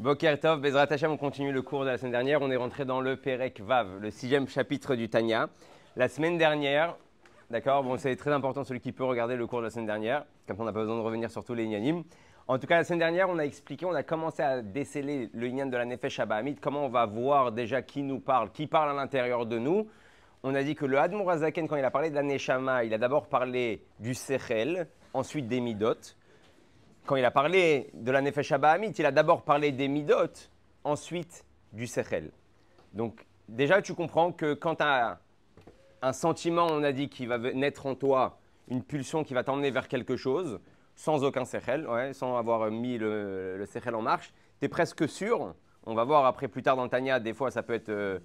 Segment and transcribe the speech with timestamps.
[0.00, 2.40] Boker Tov, Bezrat Hashem, on continue le cours de la semaine dernière.
[2.40, 5.50] On est rentré dans le Perek Vav, le sixième chapitre du Tanya.
[5.94, 6.96] La semaine dernière,
[7.50, 10.24] d'accord, bon, c'est très important celui qui peut regarder le cours de la semaine dernière,
[10.48, 12.02] comme on n'a pas besoin de revenir sur tous les Inyanim.
[12.48, 15.46] En tout cas, la semaine dernière, on a expliqué, on a commencé à déceler le
[15.46, 18.88] Inyan de la Nefesh Abahamid, comment on va voir déjà qui nous parle, qui parle
[18.88, 19.86] à l'intérieur de nous.
[20.42, 22.94] On a dit que le Admour Azaken, quand il a parlé de la Neshama, il
[22.94, 26.16] a d'abord parlé du Sechel, ensuite des Midot
[27.10, 30.30] quand il a parlé de la Nefesh Abahamit, il a d'abord parlé des Midot,
[30.84, 32.30] ensuite du Sechel.
[32.92, 35.18] Donc, déjà, tu comprends que quand tu as
[36.02, 38.38] un sentiment, on a dit, qui va naître en toi,
[38.68, 40.60] une pulsion qui va t'emmener vers quelque chose,
[40.94, 45.56] sans aucun Sechel, sans avoir mis le, le Sechel en marche, tu es presque sûr.
[45.86, 48.20] On va voir après plus tard dans le Tanya, des fois ça peut être euh,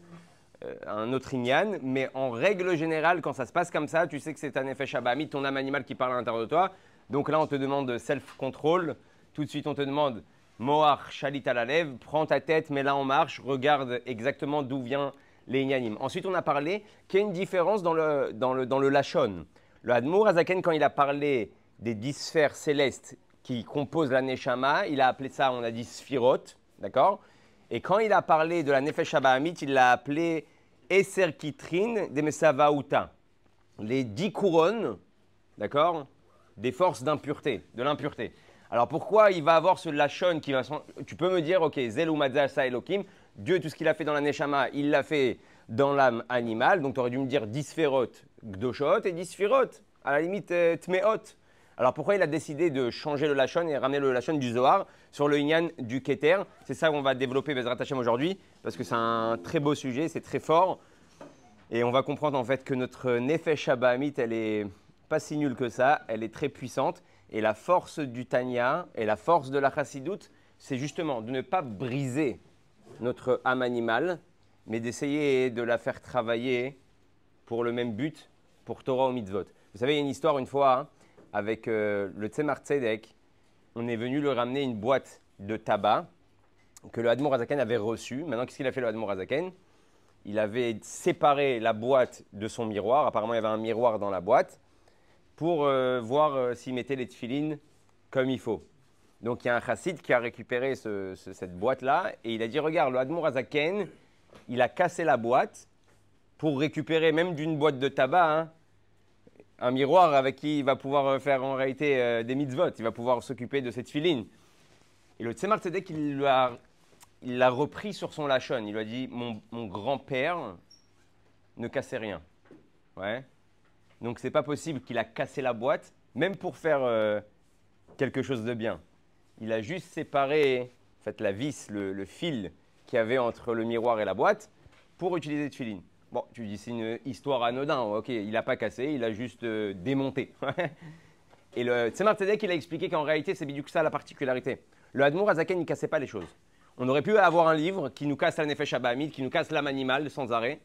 [0.64, 4.20] euh, un autre Inyan, mais en règle générale, quand ça se passe comme ça, tu
[4.20, 6.72] sais que c'est un effet Shabbat, ton âme animale qui parle à l'intérieur de toi,
[7.10, 8.96] donc là, on te demande self-control.
[9.34, 10.24] Tout de suite, on te demande
[10.58, 11.66] Moar Shalit à la
[12.00, 15.12] prends ta tête, mets-la en marche, regarde exactement d'où vient
[15.48, 15.92] les.
[16.00, 18.90] Ensuite, on a parlé qu'il y a une différence dans le, dans le, dans le
[18.90, 19.46] Lachon.
[19.82, 24.88] Le Hadmour Azaken, quand il a parlé des dix sphères célestes qui composent la Neshama,
[24.88, 26.44] il a appelé ça, on a dit Sphirot,
[26.80, 27.20] d'accord?
[27.70, 30.48] Et quand il a parlé de la Nefesh Abahamit, il l'a appelé
[30.90, 33.12] Eser Kitrin de Mesavaouta.
[33.80, 34.98] Les dix couronnes,
[35.58, 36.08] d'accord?
[36.58, 38.34] Des forces d'impureté, de l'impureté.
[38.72, 40.62] Alors pourquoi il va avoir ce lachon qui va...
[41.06, 43.04] Tu peux me dire, ok, Zel ou Sa Elohim,
[43.36, 45.38] Dieu, tout ce qu'il a fait dans la Neshama, il l'a fait
[45.70, 46.82] dans l'âme animale.
[46.82, 48.12] Donc tu aurais dû me dire disphérot,
[48.44, 49.70] gdoshot et disphérot,
[50.04, 51.22] à la limite euh, tmeot.
[51.78, 54.88] Alors pourquoi il a décidé de changer le lachon et ramener le lachon du Zohar
[55.12, 56.38] sur le Inyan du Keter?
[56.64, 60.08] C'est ça qu'on va développer Bezrat Hashem aujourd'hui, parce que c'est un très beau sujet,
[60.08, 60.80] c'est très fort.
[61.72, 64.68] Et on va comprendre en fait que notre Nefesh Abahamit, elle est
[65.06, 67.04] pas si nulle que ça, elle est très puissante.
[67.30, 71.42] Et la force du Tanya et la force de la Chassidoute, c'est justement de ne
[71.42, 72.40] pas briser
[73.00, 74.20] notre âme animale,
[74.68, 76.80] mais d'essayer de la faire travailler
[77.46, 78.30] pour le même but,
[78.64, 79.44] pour Torah ou mitzvot.
[79.74, 80.88] Vous savez, il y a une histoire une fois hein,
[81.34, 83.16] avec euh, le Tzemar Tzedek.
[83.76, 86.08] On est venu lui ramener une boîte de tabac
[86.92, 88.24] que le Hadmour Azaken avait reçue.
[88.24, 89.52] Maintenant, qu'est-ce qu'il a fait le Hadmour Azaken?
[90.26, 93.06] Il avait séparé la boîte de son miroir.
[93.06, 94.60] Apparemment, il y avait un miroir dans la boîte
[95.36, 97.60] pour euh, voir euh, s'il mettait les tefilines
[98.10, 98.64] comme il faut.
[99.22, 102.60] Donc il y a un chassid qui a récupéré cette boîte-là et il a dit
[102.60, 103.88] Regarde, le Admour Azaken,
[104.48, 105.68] il a cassé la boîte
[106.38, 108.52] pour récupérer même d'une boîte de tabac hein,
[109.60, 112.70] un miroir avec qui il va pouvoir euh, faire en réalité des mitzvot.
[112.78, 114.26] Il va pouvoir s'occuper de cette filine.
[115.20, 116.60] Et le Tzemar Tzedek, il l'a
[117.24, 118.64] l'a repris sur son lachon.
[118.68, 120.56] Il lui a dit Mon, mon grand-père
[121.58, 122.22] ne cassait rien.
[122.98, 123.24] Ouais.
[124.02, 127.22] Donc c'est pas possible qu'il a cassé la boîte, même pour faire euh,
[127.98, 128.82] quelque chose de bien.
[129.42, 130.72] Il a juste séparé
[131.08, 132.52] en la vis, le, fil
[132.86, 134.50] qu'il y avait entre le miroir et la boîte
[134.98, 135.82] pour utiliser de filine.
[136.12, 139.44] Bon, tu dis c'est une histoire anodin, ok, il n'a pas cassé, il a juste
[139.44, 140.34] euh, démonté.
[141.56, 144.60] et le Tzemar Tzedek, il a expliqué qu'en réalité, c'est que ça la particularité.
[144.94, 146.28] Le Admour Azaken, il ne cassait pas les choses.
[146.78, 149.52] On aurait pu avoir un livre qui nous casse la Nefesh Abahamid, qui nous casse
[149.52, 150.60] l'âme animale sans arrêt,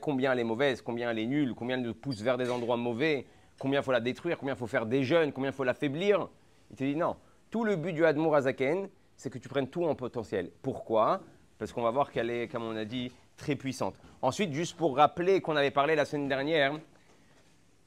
[0.00, 2.76] Combien elle est mauvaise, combien elle est nulle, combien elle nous pousse vers des endroits
[2.76, 3.26] mauvais,
[3.58, 6.28] combien il faut la détruire, combien il faut faire des jeunes, combien il faut l'affaiblir.
[6.70, 7.16] Il te dit non.
[7.50, 10.50] Tout le but du Admour Azaken, c'est que tu prennes tout en potentiel.
[10.62, 11.20] Pourquoi?
[11.58, 13.96] Parce qu'on va voir qu'elle est, comme on a dit, très puissante.
[14.22, 16.78] Ensuite, juste pour rappeler qu'on avait parlé la semaine dernière,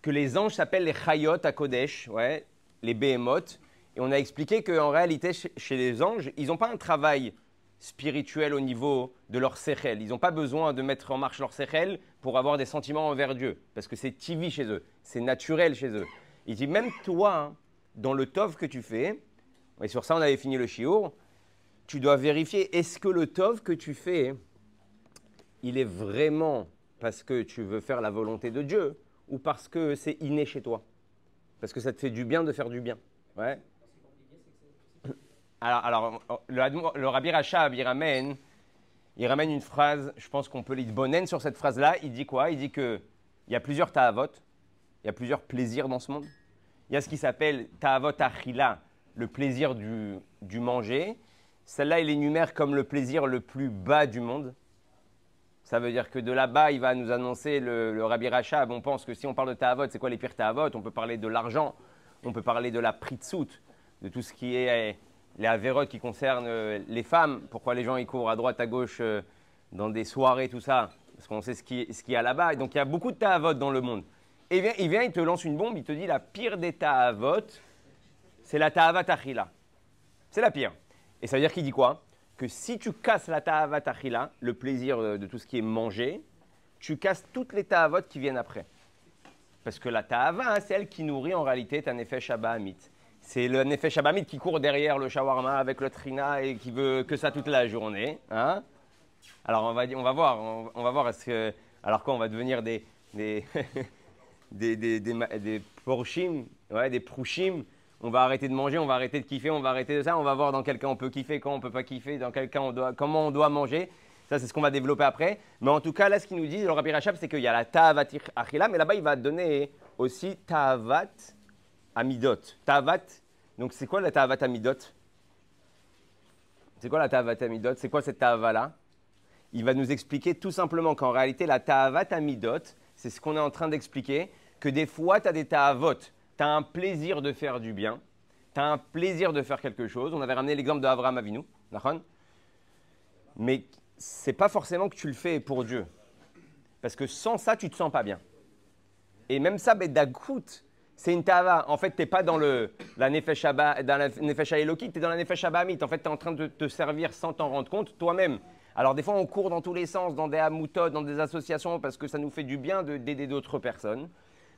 [0.02, 2.46] que les anges s'appellent les Chayot à Kodesh, ouais,
[2.82, 3.60] les Behemoth.
[3.96, 7.34] Et on a expliqué qu'en réalité, chez les anges, ils n'ont pas un travail
[7.80, 10.02] spirituel au niveau de leur sechel.
[10.02, 13.36] Ils n'ont pas besoin de mettre en marche leur sechel pour avoir des sentiments envers
[13.36, 16.06] Dieu, parce que c'est tivi chez eux, c'est naturel chez eux.
[16.46, 17.56] Il dit même toi, hein,
[17.96, 19.22] dans le tov que tu fais,
[19.82, 21.14] et sur ça on avait fini le chiour,
[21.86, 24.36] tu dois vérifier est-ce que le tov que tu fais,
[25.64, 26.68] il est vraiment
[27.00, 30.62] parce que tu veux faire la volonté de Dieu ou parce que c'est inné chez
[30.62, 30.84] toi,
[31.60, 32.98] parce que ça te fait du bien de faire du bien.
[33.38, 33.60] Ouais?
[35.60, 38.38] Alors, le, le, Rabbi Rachab, il ramène,
[39.18, 41.96] une phrase, je pense qu'on peut bonner sur cette phrase-là.
[42.04, 42.52] Il dit quoi?
[42.52, 43.02] Il dit qu'il
[43.48, 44.28] y a plusieurs ta'avot,
[45.04, 46.26] il y a plusieurs plaisirs dans ce monde.
[46.90, 48.82] Il y a ce qui s'appelle ta'avot achila,
[49.16, 51.18] le plaisir du, du manger.
[51.66, 54.54] Celle-là, il énumère comme le plaisir le plus bas du monde.
[55.64, 58.70] Ça veut dire que de là-bas, il va nous annoncer le, le Rabbi Rachab.
[58.70, 60.70] On pense que si on parle de ta'avot, c'est quoi les pires ta'avot?
[60.76, 61.74] On peut parler de l'argent,
[62.24, 63.50] on peut parler de la pritsout,
[64.04, 64.98] de tout ce qui est
[65.38, 68.68] les avérotes qui concernent euh, les femmes, pourquoi les gens ils courent à droite, à
[68.68, 69.22] gauche euh,
[69.72, 72.56] dans des soirées, tout ça, parce qu'on sait ce qu'il y a là-bas.
[72.56, 74.04] Donc il y a beaucoup de ta'avot dans le monde.
[74.50, 77.46] Et il vient, il te lance une bombe, il te dit la pire des ta'avot,
[78.44, 79.50] c'est la ta'avat achila.
[80.32, 80.74] C'est la pire.
[81.22, 82.02] Et ça veut dire qu'il dit quoi?
[82.38, 86.22] Que si tu casses la ta'avat achila, le plaisir de, tout ce qui est mangé,
[86.80, 88.66] tu casses toutes les ta'avot qui viennent après.
[89.64, 92.78] Parce que la ta'ava, hein, c'est elle qui nourrit en réalité ta nefesh Amit.
[93.28, 97.04] C'est le nefesh Amit qui court derrière le shawarma avec le trina et qui veut
[97.04, 98.20] que ça toute la journée.
[98.32, 98.64] Hein
[99.44, 100.40] alors on va, on va voir,
[100.74, 101.54] on, va voir est-ce que,
[101.84, 103.44] alors quand on va devenir des des
[104.54, 105.14] des, des, des,
[106.72, 107.66] ouais, des prouchim,
[108.00, 110.18] on va arrêter de manger, on va arrêter de kiffer, on va arrêter de ça,
[110.18, 112.32] on va voir dans quel cas on peut kiffer, quand on peut pas kiffer, dans
[112.32, 113.92] quel cas on doit, comment on doit manger.
[114.30, 115.42] Ça, c'est ce qu'on va développer après.
[115.60, 117.48] Mais en tout cas, là, ce qu'il nous dit, le Rabbi Rachab, c'est qu'il y
[117.48, 118.06] a la ta'avat
[118.38, 121.12] achila, mais là-bas, il va donner aussi ta'avat
[121.98, 122.40] amidot.
[122.64, 123.04] Ta'avat,
[123.58, 124.78] donc c'est quoi la ta'avat amidot?
[126.80, 127.74] C'est quoi la ta'avat amidot?
[127.76, 128.78] C'est quoi cette ta'ava-là
[129.52, 132.64] Il va nous expliquer tout simplement qu'en réalité, la ta'avat amidot,
[132.96, 135.96] c'est ce qu'on est en train d'expliquer, que des fois, tu as des ta'avot.
[135.96, 138.00] Tu as un plaisir de faire du bien,
[138.54, 140.14] tu as un plaisir de faire quelque chose.
[140.14, 141.42] On avait ramené l'exemple d'Abraham Avinu,
[143.38, 143.66] mais
[143.98, 145.88] c'est pas forcément que tu le fais pour Dieu.
[146.80, 148.20] Parce que sans ça, tu te sens pas bien.
[149.30, 150.64] Et même ça, Bedagout,
[150.98, 151.66] c'est une tava.
[151.70, 155.10] En fait, tu n'es pas dans le, la Nefesh dans la Nefesh tu es dans
[155.10, 155.78] la Nefesh Amit.
[155.82, 158.40] En fait, tu es en train de te servir sans t'en rendre compte toi-même.
[158.76, 161.80] Alors, des fois, on court dans tous les sens, dans des hamoutotes, dans des associations,
[161.80, 164.10] parce que ça nous fait du bien d'aider d'autres personnes.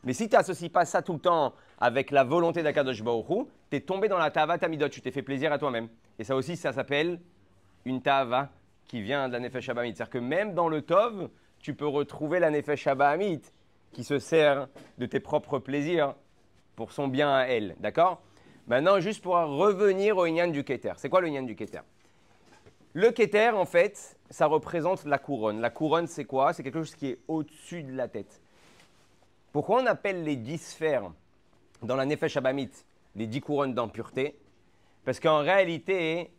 [0.06, 3.78] Mais si tu n'associes pas ça tout le temps avec la volonté d'Akadosh Baruch tu
[3.78, 5.90] es tombé dans la tava tamidot, tu t'es fait plaisir à toi-même.
[6.18, 7.20] Et ça aussi, ça s'appelle
[7.84, 8.50] une tava
[8.88, 9.94] qui vient de la Nefesh Abamit.
[9.94, 13.42] C'est-à-dire que même dans le Tov, tu peux retrouver la Nefesh Abamit
[13.92, 16.16] qui se sert de tes propres plaisirs
[16.80, 17.76] pour son bien à elle.
[17.82, 18.22] D'accord?
[18.68, 20.94] Maintenant, juste pour revenir au Inyan du Keter.
[20.96, 21.82] C'est quoi le Inyan du Keter?
[22.94, 25.60] Le Keter, en fait, ça représente la couronne.
[25.60, 26.54] La couronne, c'est quoi?
[26.54, 28.42] C'est quelque chose qui est au-dessus de la tête.
[29.52, 31.12] Pourquoi on appelle les dix sphères
[31.82, 32.72] dans la Nefesh Abamit
[33.14, 34.40] les dix couronnes d'impureté?
[35.04, 36.32] Parce qu'en réalité,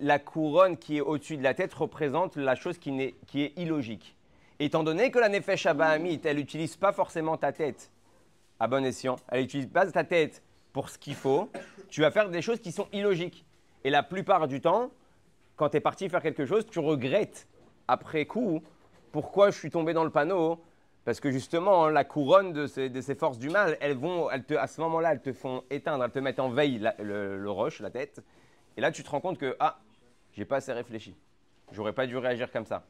[0.00, 3.54] la couronne qui est au-dessus de la tête représente la chose qui, est, qui est
[3.56, 4.18] illogique.
[4.58, 7.90] Étant donné que la Nefesh Abahamit, elle n'utilise pas forcément ta tête
[8.60, 11.50] à bon escient, elle n'utilise pas ta tête pour ce qu'il faut,
[11.88, 13.44] tu vas faire des choses qui sont illogiques.
[13.84, 14.90] Et la plupart du temps,
[15.56, 17.48] quand tu es parti faire quelque chose, tu regrettes
[17.86, 18.62] après coup
[19.12, 20.62] pourquoi je suis tombé dans le panneau.
[21.04, 24.66] Parce que justement, la couronne de ces, forces du mal, elles vont, elles te, à
[24.66, 27.88] ce moment-là, elles te font éteindre, elles te mettent en veille le, le roche, la
[27.88, 28.22] tête.
[28.76, 29.78] Et là, tu te rends compte que, ah,
[30.32, 31.16] j'ai pas assez réfléchi.
[31.72, 32.84] J'aurais pas dû réagir comme ça.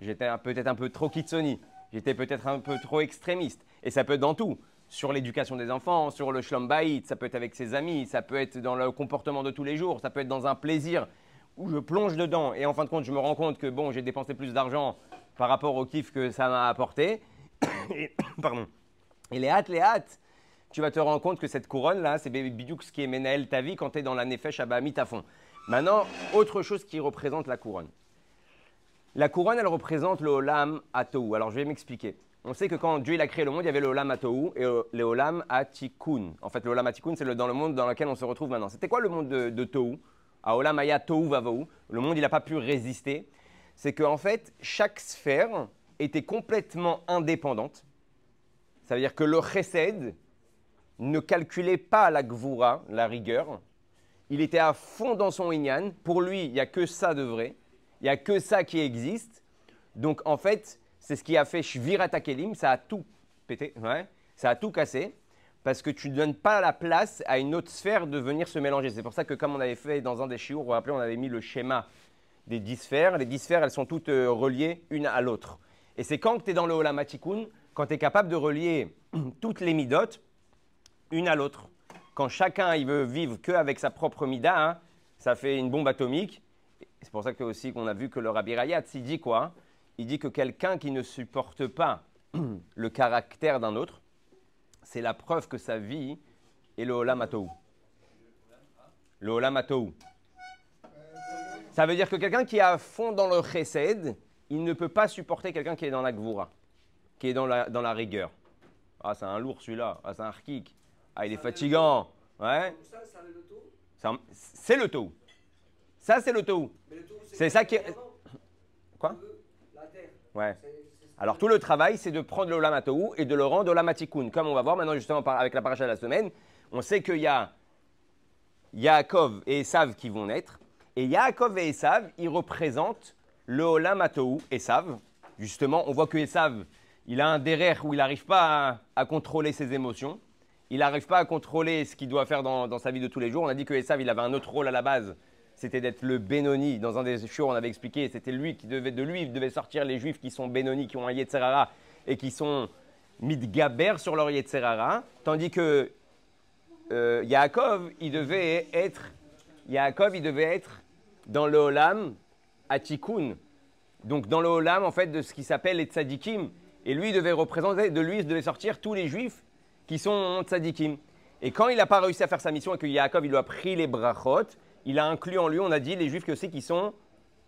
[0.00, 1.60] J'étais peut-être un peu trop kitsoni.
[1.92, 3.66] J'étais peut-être un peu trop extrémiste.
[3.82, 4.58] Et ça peut être dans tout.
[4.88, 8.36] Sur l'éducation des enfants, sur le shlombaït, ça peut être avec ses amis, ça peut
[8.36, 11.06] être dans le comportement de tous les jours, ça peut être dans un plaisir
[11.58, 13.92] où je plonge dedans et en fin de compte, je me rends compte que bon,
[13.92, 14.96] j'ai dépensé plus d'argent
[15.36, 17.20] par rapport au kiff que ça m'a apporté.
[17.94, 18.66] et, pardon.
[19.30, 20.18] Et les hâtes, les hâtes,
[20.72, 23.76] tu vas te rendre compte que cette couronne-là, c'est Bidiouk ce qui est ta vie
[23.76, 25.24] quand tu es dans la Nefesh Abamit à fond.
[25.68, 27.88] Maintenant, autre chose qui représente la couronne.
[29.14, 31.34] La couronne, elle représente le Olam Atou.
[31.34, 32.16] Alors, je vais m'expliquer.
[32.44, 34.10] On sait que quand Dieu il a créé le monde, il y avait le Olam
[34.10, 36.34] Atou et le Olam Atikun.
[36.40, 38.68] En fait, le Olam Atikun, c'est dans le monde dans lequel on se retrouve maintenant.
[38.68, 39.98] C'était quoi le monde de, de Tohu?
[40.42, 41.02] À Olam Aya.
[41.08, 43.28] Le monde, il n'a pas pu résister.
[43.74, 45.68] C'est qu'en fait, chaque sphère
[45.98, 47.84] était complètement indépendante.
[48.84, 50.14] Ça veut dire que le Chesed,
[50.98, 53.60] ne calculait pas la gvoura, la rigueur.
[54.30, 55.92] Il était à fond dans son inyan.
[56.04, 57.56] Pour lui, il n'y a que ça de vrai.
[58.00, 59.42] Il n'y a que ça qui existe.
[59.94, 62.54] Donc en fait, c'est ce qui a fait Shvirat Kelim.
[62.54, 63.04] Ça a tout
[63.46, 63.74] pété,
[64.36, 65.14] ça a tout cassé.
[65.64, 68.58] Parce que tu ne donnes pas la place à une autre sphère de venir se
[68.58, 68.90] mélanger.
[68.90, 70.98] C'est pour ça que comme on avait fait dans un des chiours, vous vous on
[70.98, 71.86] avait mis le schéma
[72.46, 73.18] des dix sphères.
[73.18, 75.58] Les dix sphères, elles sont toutes euh, reliées une à l'autre.
[75.96, 78.94] Et c'est quand tu es dans le Olamatikun, quand tu es capable de relier
[79.40, 80.20] toutes les midotes,
[81.10, 81.68] une à l'autre.
[82.14, 84.78] Quand chacun il veut vivre qu'avec sa propre mida, hein,
[85.18, 86.42] ça fait une bombe atomique.
[87.02, 89.52] C'est pour ça que aussi qu'on a vu que le Rabbi Rayat, il dit quoi
[89.98, 92.04] Il dit que quelqu'un qui ne supporte pas
[92.76, 94.00] le caractère d'un autre,
[94.84, 96.18] c'est la preuve que sa vie
[96.78, 97.26] est le Olam
[99.18, 99.62] Le Olam
[101.72, 104.16] Ça veut dire que quelqu'un qui est à fond dans le chesed,
[104.50, 106.50] il ne peut pas supporter quelqu'un qui est dans la gvura,
[107.18, 108.30] qui est dans la, dans la rigueur.
[109.00, 110.00] Ah, c'est un lourd celui-là.
[110.04, 110.74] Ah, c'est un arkik.
[111.14, 112.08] Ah, il est fatigant.
[112.38, 112.74] Ouais.
[114.32, 115.12] C'est le taux.
[115.98, 116.72] Ça, c'est le taux.
[117.26, 117.94] C'est ça qui est.
[118.98, 119.16] Quoi?
[121.18, 124.30] Alors, tout le travail, c'est de prendre le lamatou et de le rendre lamatikoun.
[124.30, 126.30] Comme on va voir maintenant, justement, avec la paracha de la semaine,
[126.70, 127.50] on sait qu'il y a
[128.72, 130.60] Yaakov et Esav qui vont naître.
[130.94, 133.16] Et Yaakov et Esav, ils représentent
[133.46, 134.98] le Olamatou, Esav.
[135.38, 136.64] Justement, on voit que Esav,
[137.06, 140.20] il a un derrière où il n'arrive pas à, contrôler ses émotions
[140.70, 143.30] il n'arrive pas à contrôler ce qu'il doit faire dans, sa vie de tous les
[143.30, 143.44] jours.
[143.44, 145.16] On a dit que Esav, il avait un autre rôle à la base,
[145.58, 146.78] c'était d'être le Benoni.
[146.78, 149.84] Dans un des shows, on avait expliqué, c'était lui qui devait, de lui devait sortir
[149.84, 151.70] les juifs qui sont Benoni, qui ont un Yetzerara
[152.06, 152.68] et qui sont
[153.20, 155.02] Midgaber sur leur Yetzerara.
[155.24, 155.90] Tandis que
[156.92, 159.12] euh, Yaakov, il devait être,
[159.68, 160.80] Yaakov, il devait être
[161.26, 162.14] dans le Olam
[162.68, 163.34] Atikun.
[164.04, 166.50] Donc dans le Olam, en fait, de ce qui s'appelle les Tzadikim.
[166.86, 169.42] Et lui, il devait représenter, de lui, il devait sortir tous les juifs
[169.88, 170.96] qui sont Tzadikim.
[171.42, 173.36] Et quand il n'a pas réussi à faire sa mission et que Yaakov, il lui
[173.36, 174.46] a pris les brachot,
[174.84, 176.92] il a inclus en lui, on a dit, les juifs que c'est qui sont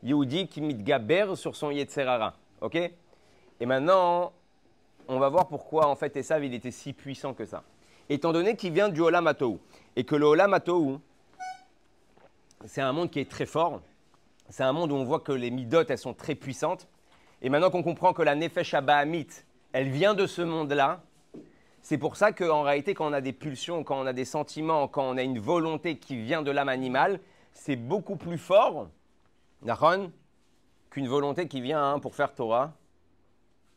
[0.02, 2.34] Yehudi qui mitgaber sur son Yetzerara.
[2.60, 2.76] Ok?
[2.76, 4.32] Et maintenant,
[5.08, 7.62] on va voir pourquoi en fait Esav il était si puissant que ça.
[8.08, 9.32] Étant donné qu'il vient du Olam
[9.96, 10.58] et que le Olam
[12.66, 13.80] c'est un monde qui est très fort,
[14.48, 16.88] c'est un monde où on voit que les midot elles sont très puissantes.
[17.42, 19.28] Et maintenant qu'on comprend que la Nefesh Abahamit,
[19.72, 21.02] elle vient de ce monde-là,
[21.82, 24.88] c'est pour ça qu'en réalité, quand on a des pulsions, quand on a des sentiments,
[24.88, 27.20] quand on a une volonté qui vient de l'âme animale,
[27.52, 28.88] c'est beaucoup plus fort,
[30.90, 32.72] qu'une volonté qui vient hein, pour faire Torah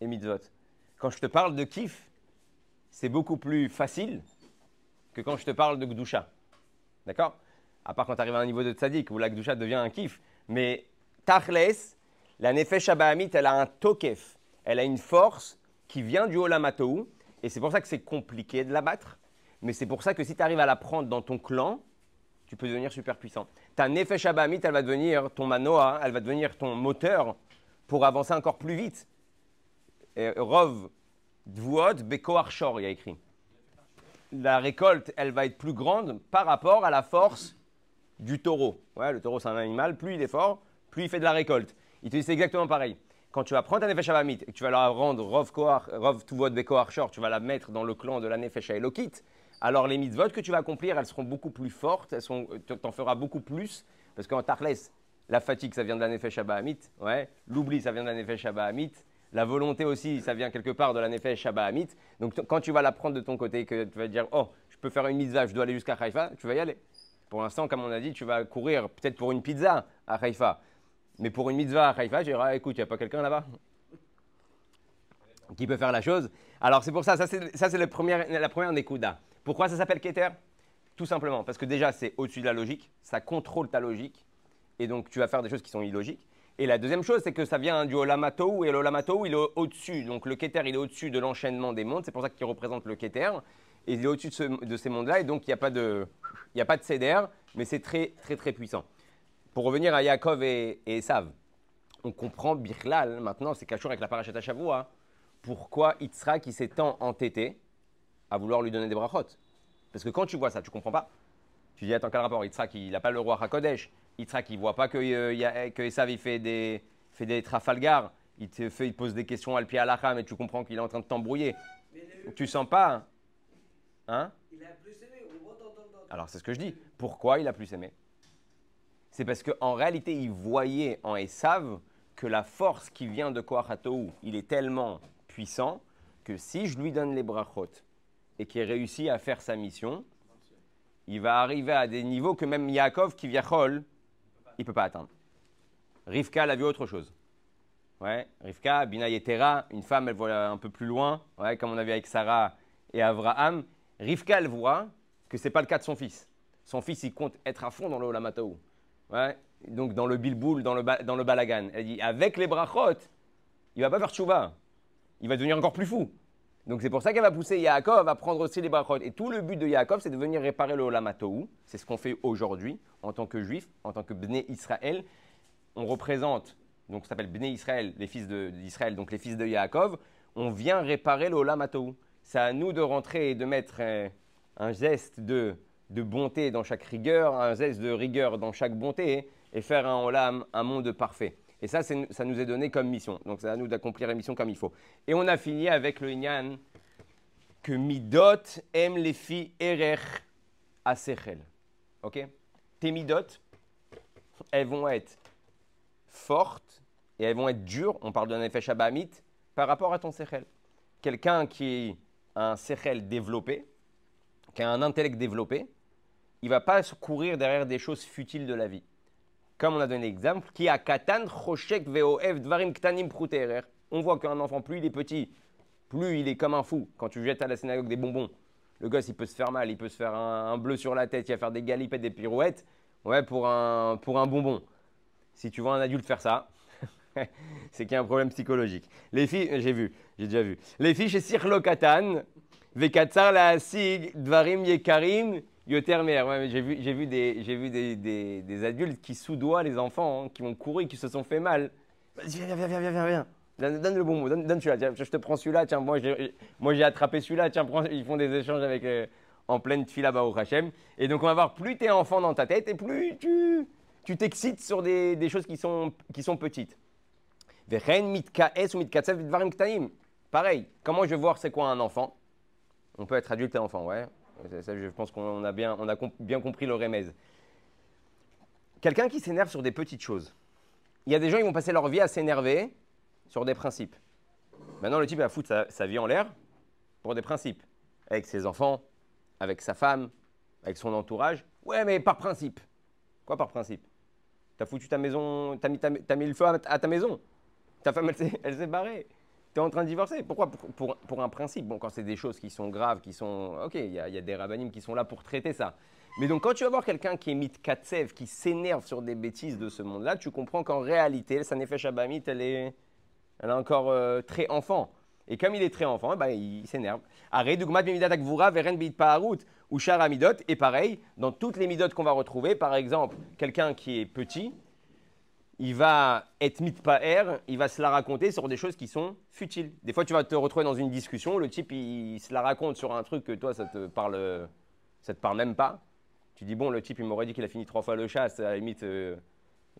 [0.01, 0.39] et mitzvot.
[0.97, 2.09] Quand je te parle de kiff,
[2.89, 4.21] c'est beaucoup plus facile
[5.13, 6.29] que quand je te parle de Gdusha.
[7.05, 7.35] D'accord?
[7.85, 9.89] À part quand tu arrives à un niveau de tzaddik où la Gdusha devient un
[9.89, 10.19] kiff.
[10.47, 10.85] Mais
[11.25, 11.95] Tachles,
[12.39, 14.37] la Nefesh Abahamit, elle a un tokef.
[14.63, 17.07] Elle a une force qui vient du Olamatou
[17.43, 19.19] et c'est pour ça que c'est compliqué de la battre.
[19.61, 21.81] Mais c'est pour ça que si tu arrives à la prendre dans ton clan,
[22.47, 23.47] tu peux devenir super puissant.
[23.75, 27.35] Ta Nefesh Abamit, elle va devenir ton manoa, elle va devenir ton moteur
[27.87, 29.07] pour avancer encore plus vite.
[30.17, 30.89] Rov,
[31.45, 33.17] Dvuot, Beko Arshor, il y a écrit.
[34.31, 37.55] La récolte, elle va être plus grande par rapport à la force
[38.19, 38.81] du taureau.
[38.95, 39.97] Ouais, le taureau, c'est un animal.
[39.97, 41.75] Plus il est fort, plus il fait de la récolte.
[42.03, 42.97] Il te dit c'est exactement pareil
[43.33, 45.89] quand tu vas prendre ta Nefesh Abamit et que tu vas la rendre Rov, Kohar,
[45.91, 49.11] Rov Tuvot Bekohar Shor, tu vas la mettre dans le clan de la Nefesh Elokit,
[49.59, 53.15] alors les mitzvot que tu vas accomplir, elles seront beaucoup plus fortes, tu en feras
[53.15, 53.85] beaucoup plus,
[54.15, 54.75] parce qu'en Tarles,
[55.29, 58.45] la fatigue, ça vient de la Nefesh Abahamit, ouais, l'oubli, ça vient de la Nefesh
[58.45, 58.91] Abahamit,
[59.33, 61.87] la volonté aussi, ça vient quelque part de la Nefesh Abahamit.
[62.19, 64.77] Donc quand tu vas la prendre de ton côté, que tu vas dire, oh, je
[64.77, 66.77] peux faire une mitzvah, je dois aller jusqu'à Haïfa, tu vas y aller.
[67.31, 70.61] Pour l'instant, comme on a dit, tu vas courir peut-être pour une pizza à Haïfa.
[71.19, 73.21] Mais pour une mitzvah à Haïfa, je dirais, ah, écoute, il n'y a pas quelqu'un
[73.21, 73.45] là-bas
[75.55, 76.29] qui peut faire la chose.
[76.61, 79.19] Alors c'est pour ça, ça c'est la première, la première Nekuda.
[79.43, 80.29] Pourquoi ça s'appelle Keter?
[80.95, 84.25] Tout simplement parce que déjà c'est au-dessus de la logique, ça contrôle ta logique,
[84.79, 86.25] et donc tu vas faire des choses qui sont illogiques.
[86.59, 90.03] Et la deuxième chose, c'est que ça vient du Olamato, et l'Olamato, il est au-dessus.
[90.03, 92.85] Donc le Keter, il est au-dessus de l'enchaînement des mondes, c'est pour ça qu'il représente
[92.85, 93.31] le Keter.
[93.87, 96.07] Et il est au-dessus de, ces mondes-là, et donc il n'y a pas de,
[96.57, 98.85] a pas de CDR, mais c'est très, très, très puissant.
[99.53, 101.29] Pour revenir à Yaakov et, et Esav,
[102.03, 104.89] on comprend Birlal, maintenant, c'est cachot avec la parachute à Shavua,
[105.41, 107.59] pourquoi Yitzhak s'est tant entêté
[108.31, 109.27] à vouloir lui donner des brachot.
[109.91, 111.09] Parce que quand tu vois ça, tu comprends pas.
[111.75, 112.43] Tu dis, attends, quel rapport?
[112.43, 113.91] Yitzhak, il n'a pas le roi Hakodesh.
[114.17, 118.11] Yitzhak, il voit pas que, euh, que Esav, il fait des, fait des Trafalgar.
[118.39, 120.77] Il, te fait, il pose des questions al pied à la mais tu comprends qu'il
[120.77, 121.55] est en train de t'embrouiller.
[122.35, 123.05] Tu sens pas
[124.07, 124.31] Hein?
[124.51, 125.29] Il a plus aimé.
[126.09, 126.75] Alors, c'est ce que je dis.
[126.97, 127.91] Pourquoi il a plus aimé?
[129.13, 131.79] C'est parce qu'en réalité, il voyait en Esav
[132.15, 135.81] que la force qui vient de Kohatou, il est tellement puissant
[136.23, 137.69] que si je lui donne les brachot
[138.39, 140.03] et qu'il réussit à faire sa mission,
[141.07, 143.83] il va arriver à des niveaux que même Yaakov qui vient il
[144.57, 145.09] ne peut pas atteindre.
[146.07, 147.13] Rivka, elle a vu autre chose.
[148.01, 151.77] Ouais, Rivka, Bina Yetera, une femme, elle voit un peu plus loin, ouais, comme on
[151.77, 152.55] a vu avec Sarah
[152.91, 153.63] et Abraham.
[153.99, 154.87] Rivka, elle voit
[155.29, 156.27] que ce n'est pas le cas de son fils.
[156.65, 158.57] Son fils, il compte être à fond dans le Olamataou
[159.67, 161.69] donc dans le bilboul, dans le, dans le balagan.
[161.73, 162.97] Elle dit avec les brachot,
[163.75, 164.53] il va pas faire tchouva.
[165.21, 166.11] Il va devenir encore plus fou.
[166.65, 168.97] Donc c'est pour ça qu'elle va pousser Yaakov à prendre aussi les brachot.
[168.97, 171.49] Et tout le but de Yaakov, c'est de venir réparer le Olamatou.
[171.65, 175.03] C'est ce qu'on fait aujourd'hui en tant que juif, en tant que Bné Israël.
[175.75, 176.57] On représente,
[176.89, 179.97] donc ça s'appelle Bné Israël, les fils d'Israël, donc les fils de Yaakov.
[180.35, 181.95] On vient réparer le Olamatou.
[182.21, 183.81] C'est à nous de rentrer et de mettre
[184.57, 185.55] un geste de
[185.89, 190.03] de bonté dans chaque rigueur, un zeste de rigueur dans chaque bonté, et faire un
[190.03, 191.37] olam, un monde parfait.
[191.61, 193.19] Et ça, ça nous est donné comme mission.
[193.25, 194.73] Donc c'est à nous d'accomplir la mission comme il faut.
[195.07, 196.57] Et on a fini avec le Inyan
[197.61, 200.01] que Midot aime les filles Erech
[200.83, 201.39] Asechel.
[202.01, 202.27] Ok?
[202.81, 203.39] Tes Midot,
[204.51, 205.17] elles vont être
[206.07, 206.81] fortes
[207.17, 207.97] et elles vont être dures.
[208.01, 209.23] On parle d'un effet Shabbat
[209.55, 210.45] par rapport à ton Sechel.
[211.01, 211.95] Quelqu'un qui
[212.35, 213.65] a un Sechel développé,
[214.53, 215.67] qui a un intellect développé,
[216.41, 218.83] il va pas courir derrière des choses futiles de la vie.
[219.57, 223.09] Comme on a donné l'exemple, qui a katan choshek vof dvarim ktanim
[223.91, 225.29] On voit qu'un enfant, plus il est petit,
[225.89, 226.89] plus il est comme un fou.
[226.97, 228.29] Quand tu jettes à la synagogue des bonbons,
[228.79, 231.07] le gosse, il peut se faire mal, il peut se faire un, bleu sur la
[231.07, 232.65] tête, il va faire des galipettes, des pirouettes.
[233.05, 234.61] Ouais, pour un, pour un bonbon.
[235.33, 236.49] Si tu vois un adulte faire ça,
[237.71, 238.89] c'est qu'il y a un problème psychologique.
[239.13, 240.57] Les filles, j'ai vu, j'ai déjà vu.
[240.79, 242.23] Les filles chez Sirlokatan,
[242.75, 246.21] Vekatsar la Dvarim Yekarim, Yotermer.
[246.23, 249.77] Ouais, j'ai vu, j'ai vu, des, j'ai vu des, des, des adultes qui soudoient les
[249.77, 251.71] enfants, hein, qui ont couru, qui se sont fait mal.
[252.15, 253.27] Vas-y, viens, viens, viens, viens, viens, viens.
[253.59, 254.93] Donne, donne le bonbon, donne, donne celui-là.
[254.93, 255.65] Je te prends celui-là.
[255.65, 257.49] Tiens, moi, j'ai, moi, j'ai attrapé celui-là.
[257.49, 257.85] Tiens, prends.
[257.85, 259.05] Ils font des échanges avec, euh,
[259.47, 260.71] en pleine fila au Hachem.
[260.97, 263.67] Et donc, on va voir plus tu es enfant dans ta tête et plus tu,
[264.03, 266.77] tu t'excites sur des, des choses qui sont, qui sont petites.
[270.31, 272.15] Pareil, comment je vais voir c'est quoi un enfant?
[272.97, 274.05] On peut être adulte et enfant, ouais.
[274.51, 277.13] Je pense qu'on a bien, on a bien compris le remède.
[278.81, 280.35] Quelqu'un qui s'énerve sur des petites choses.
[281.05, 282.73] Il y a des gens qui vont passer leur vie à s'énerver
[283.27, 283.95] sur des principes.
[284.81, 286.33] Maintenant, le type va foutre sa, sa vie en l'air
[287.01, 287.63] pour des principes.
[288.09, 288.81] Avec ses enfants,
[289.39, 290.09] avec sa femme,
[290.63, 291.45] avec son entourage.
[291.63, 292.59] Ouais, mais par principe.
[293.25, 293.85] Quoi par principe?
[294.57, 295.79] T'as foutu ta maison, t'as mis,
[296.17, 297.19] mis, le feu à, ta maison.
[297.81, 298.11] Ta femme,
[298.43, 299.07] elle s'est barrée.
[299.53, 300.23] Tu es en train de divorcer.
[300.23, 300.49] Pourquoi?
[300.49, 301.67] Pour, pour, un principe.
[301.67, 303.55] Bon, quand c'est des choses qui sont graves, qui sont.
[303.63, 305.75] Ok, il y, a des rabbinim qui sont là pour traiter ça.
[306.19, 309.57] Mais donc, quand tu vas voir quelqu'un qui émite Katsev, qui s'énerve sur des bêtises
[309.57, 312.75] de ce monde-là, tu comprends qu'en réalité, sa nefesh Shabamit, elle est,
[313.39, 314.91] elle est encore euh, très enfant.
[315.27, 316.99] Et comme il est très enfant, bah, il s'énerve.
[317.31, 320.33] Arrête, Dugmat, Akvura, Veren Bit Paharut, ou Shara Midot.
[320.47, 324.53] Et pareil, dans toutes les Midot qu'on va retrouver, par exemple, quelqu'un qui est petit,
[325.63, 329.71] il va être mitpaer, il va se la raconter sur des choses qui sont futiles.
[329.81, 332.75] Des fois, tu vas te retrouver dans une discussion, le type, il, se la raconte
[332.75, 334.49] sur un truc que toi, ça te parle,
[334.99, 335.81] ça te parle même pas.
[336.35, 338.41] Tu dis, bon, le type, il m'aurait dit qu'il a fini trois fois le chasse,
[338.41, 339.15] à la limite, euh,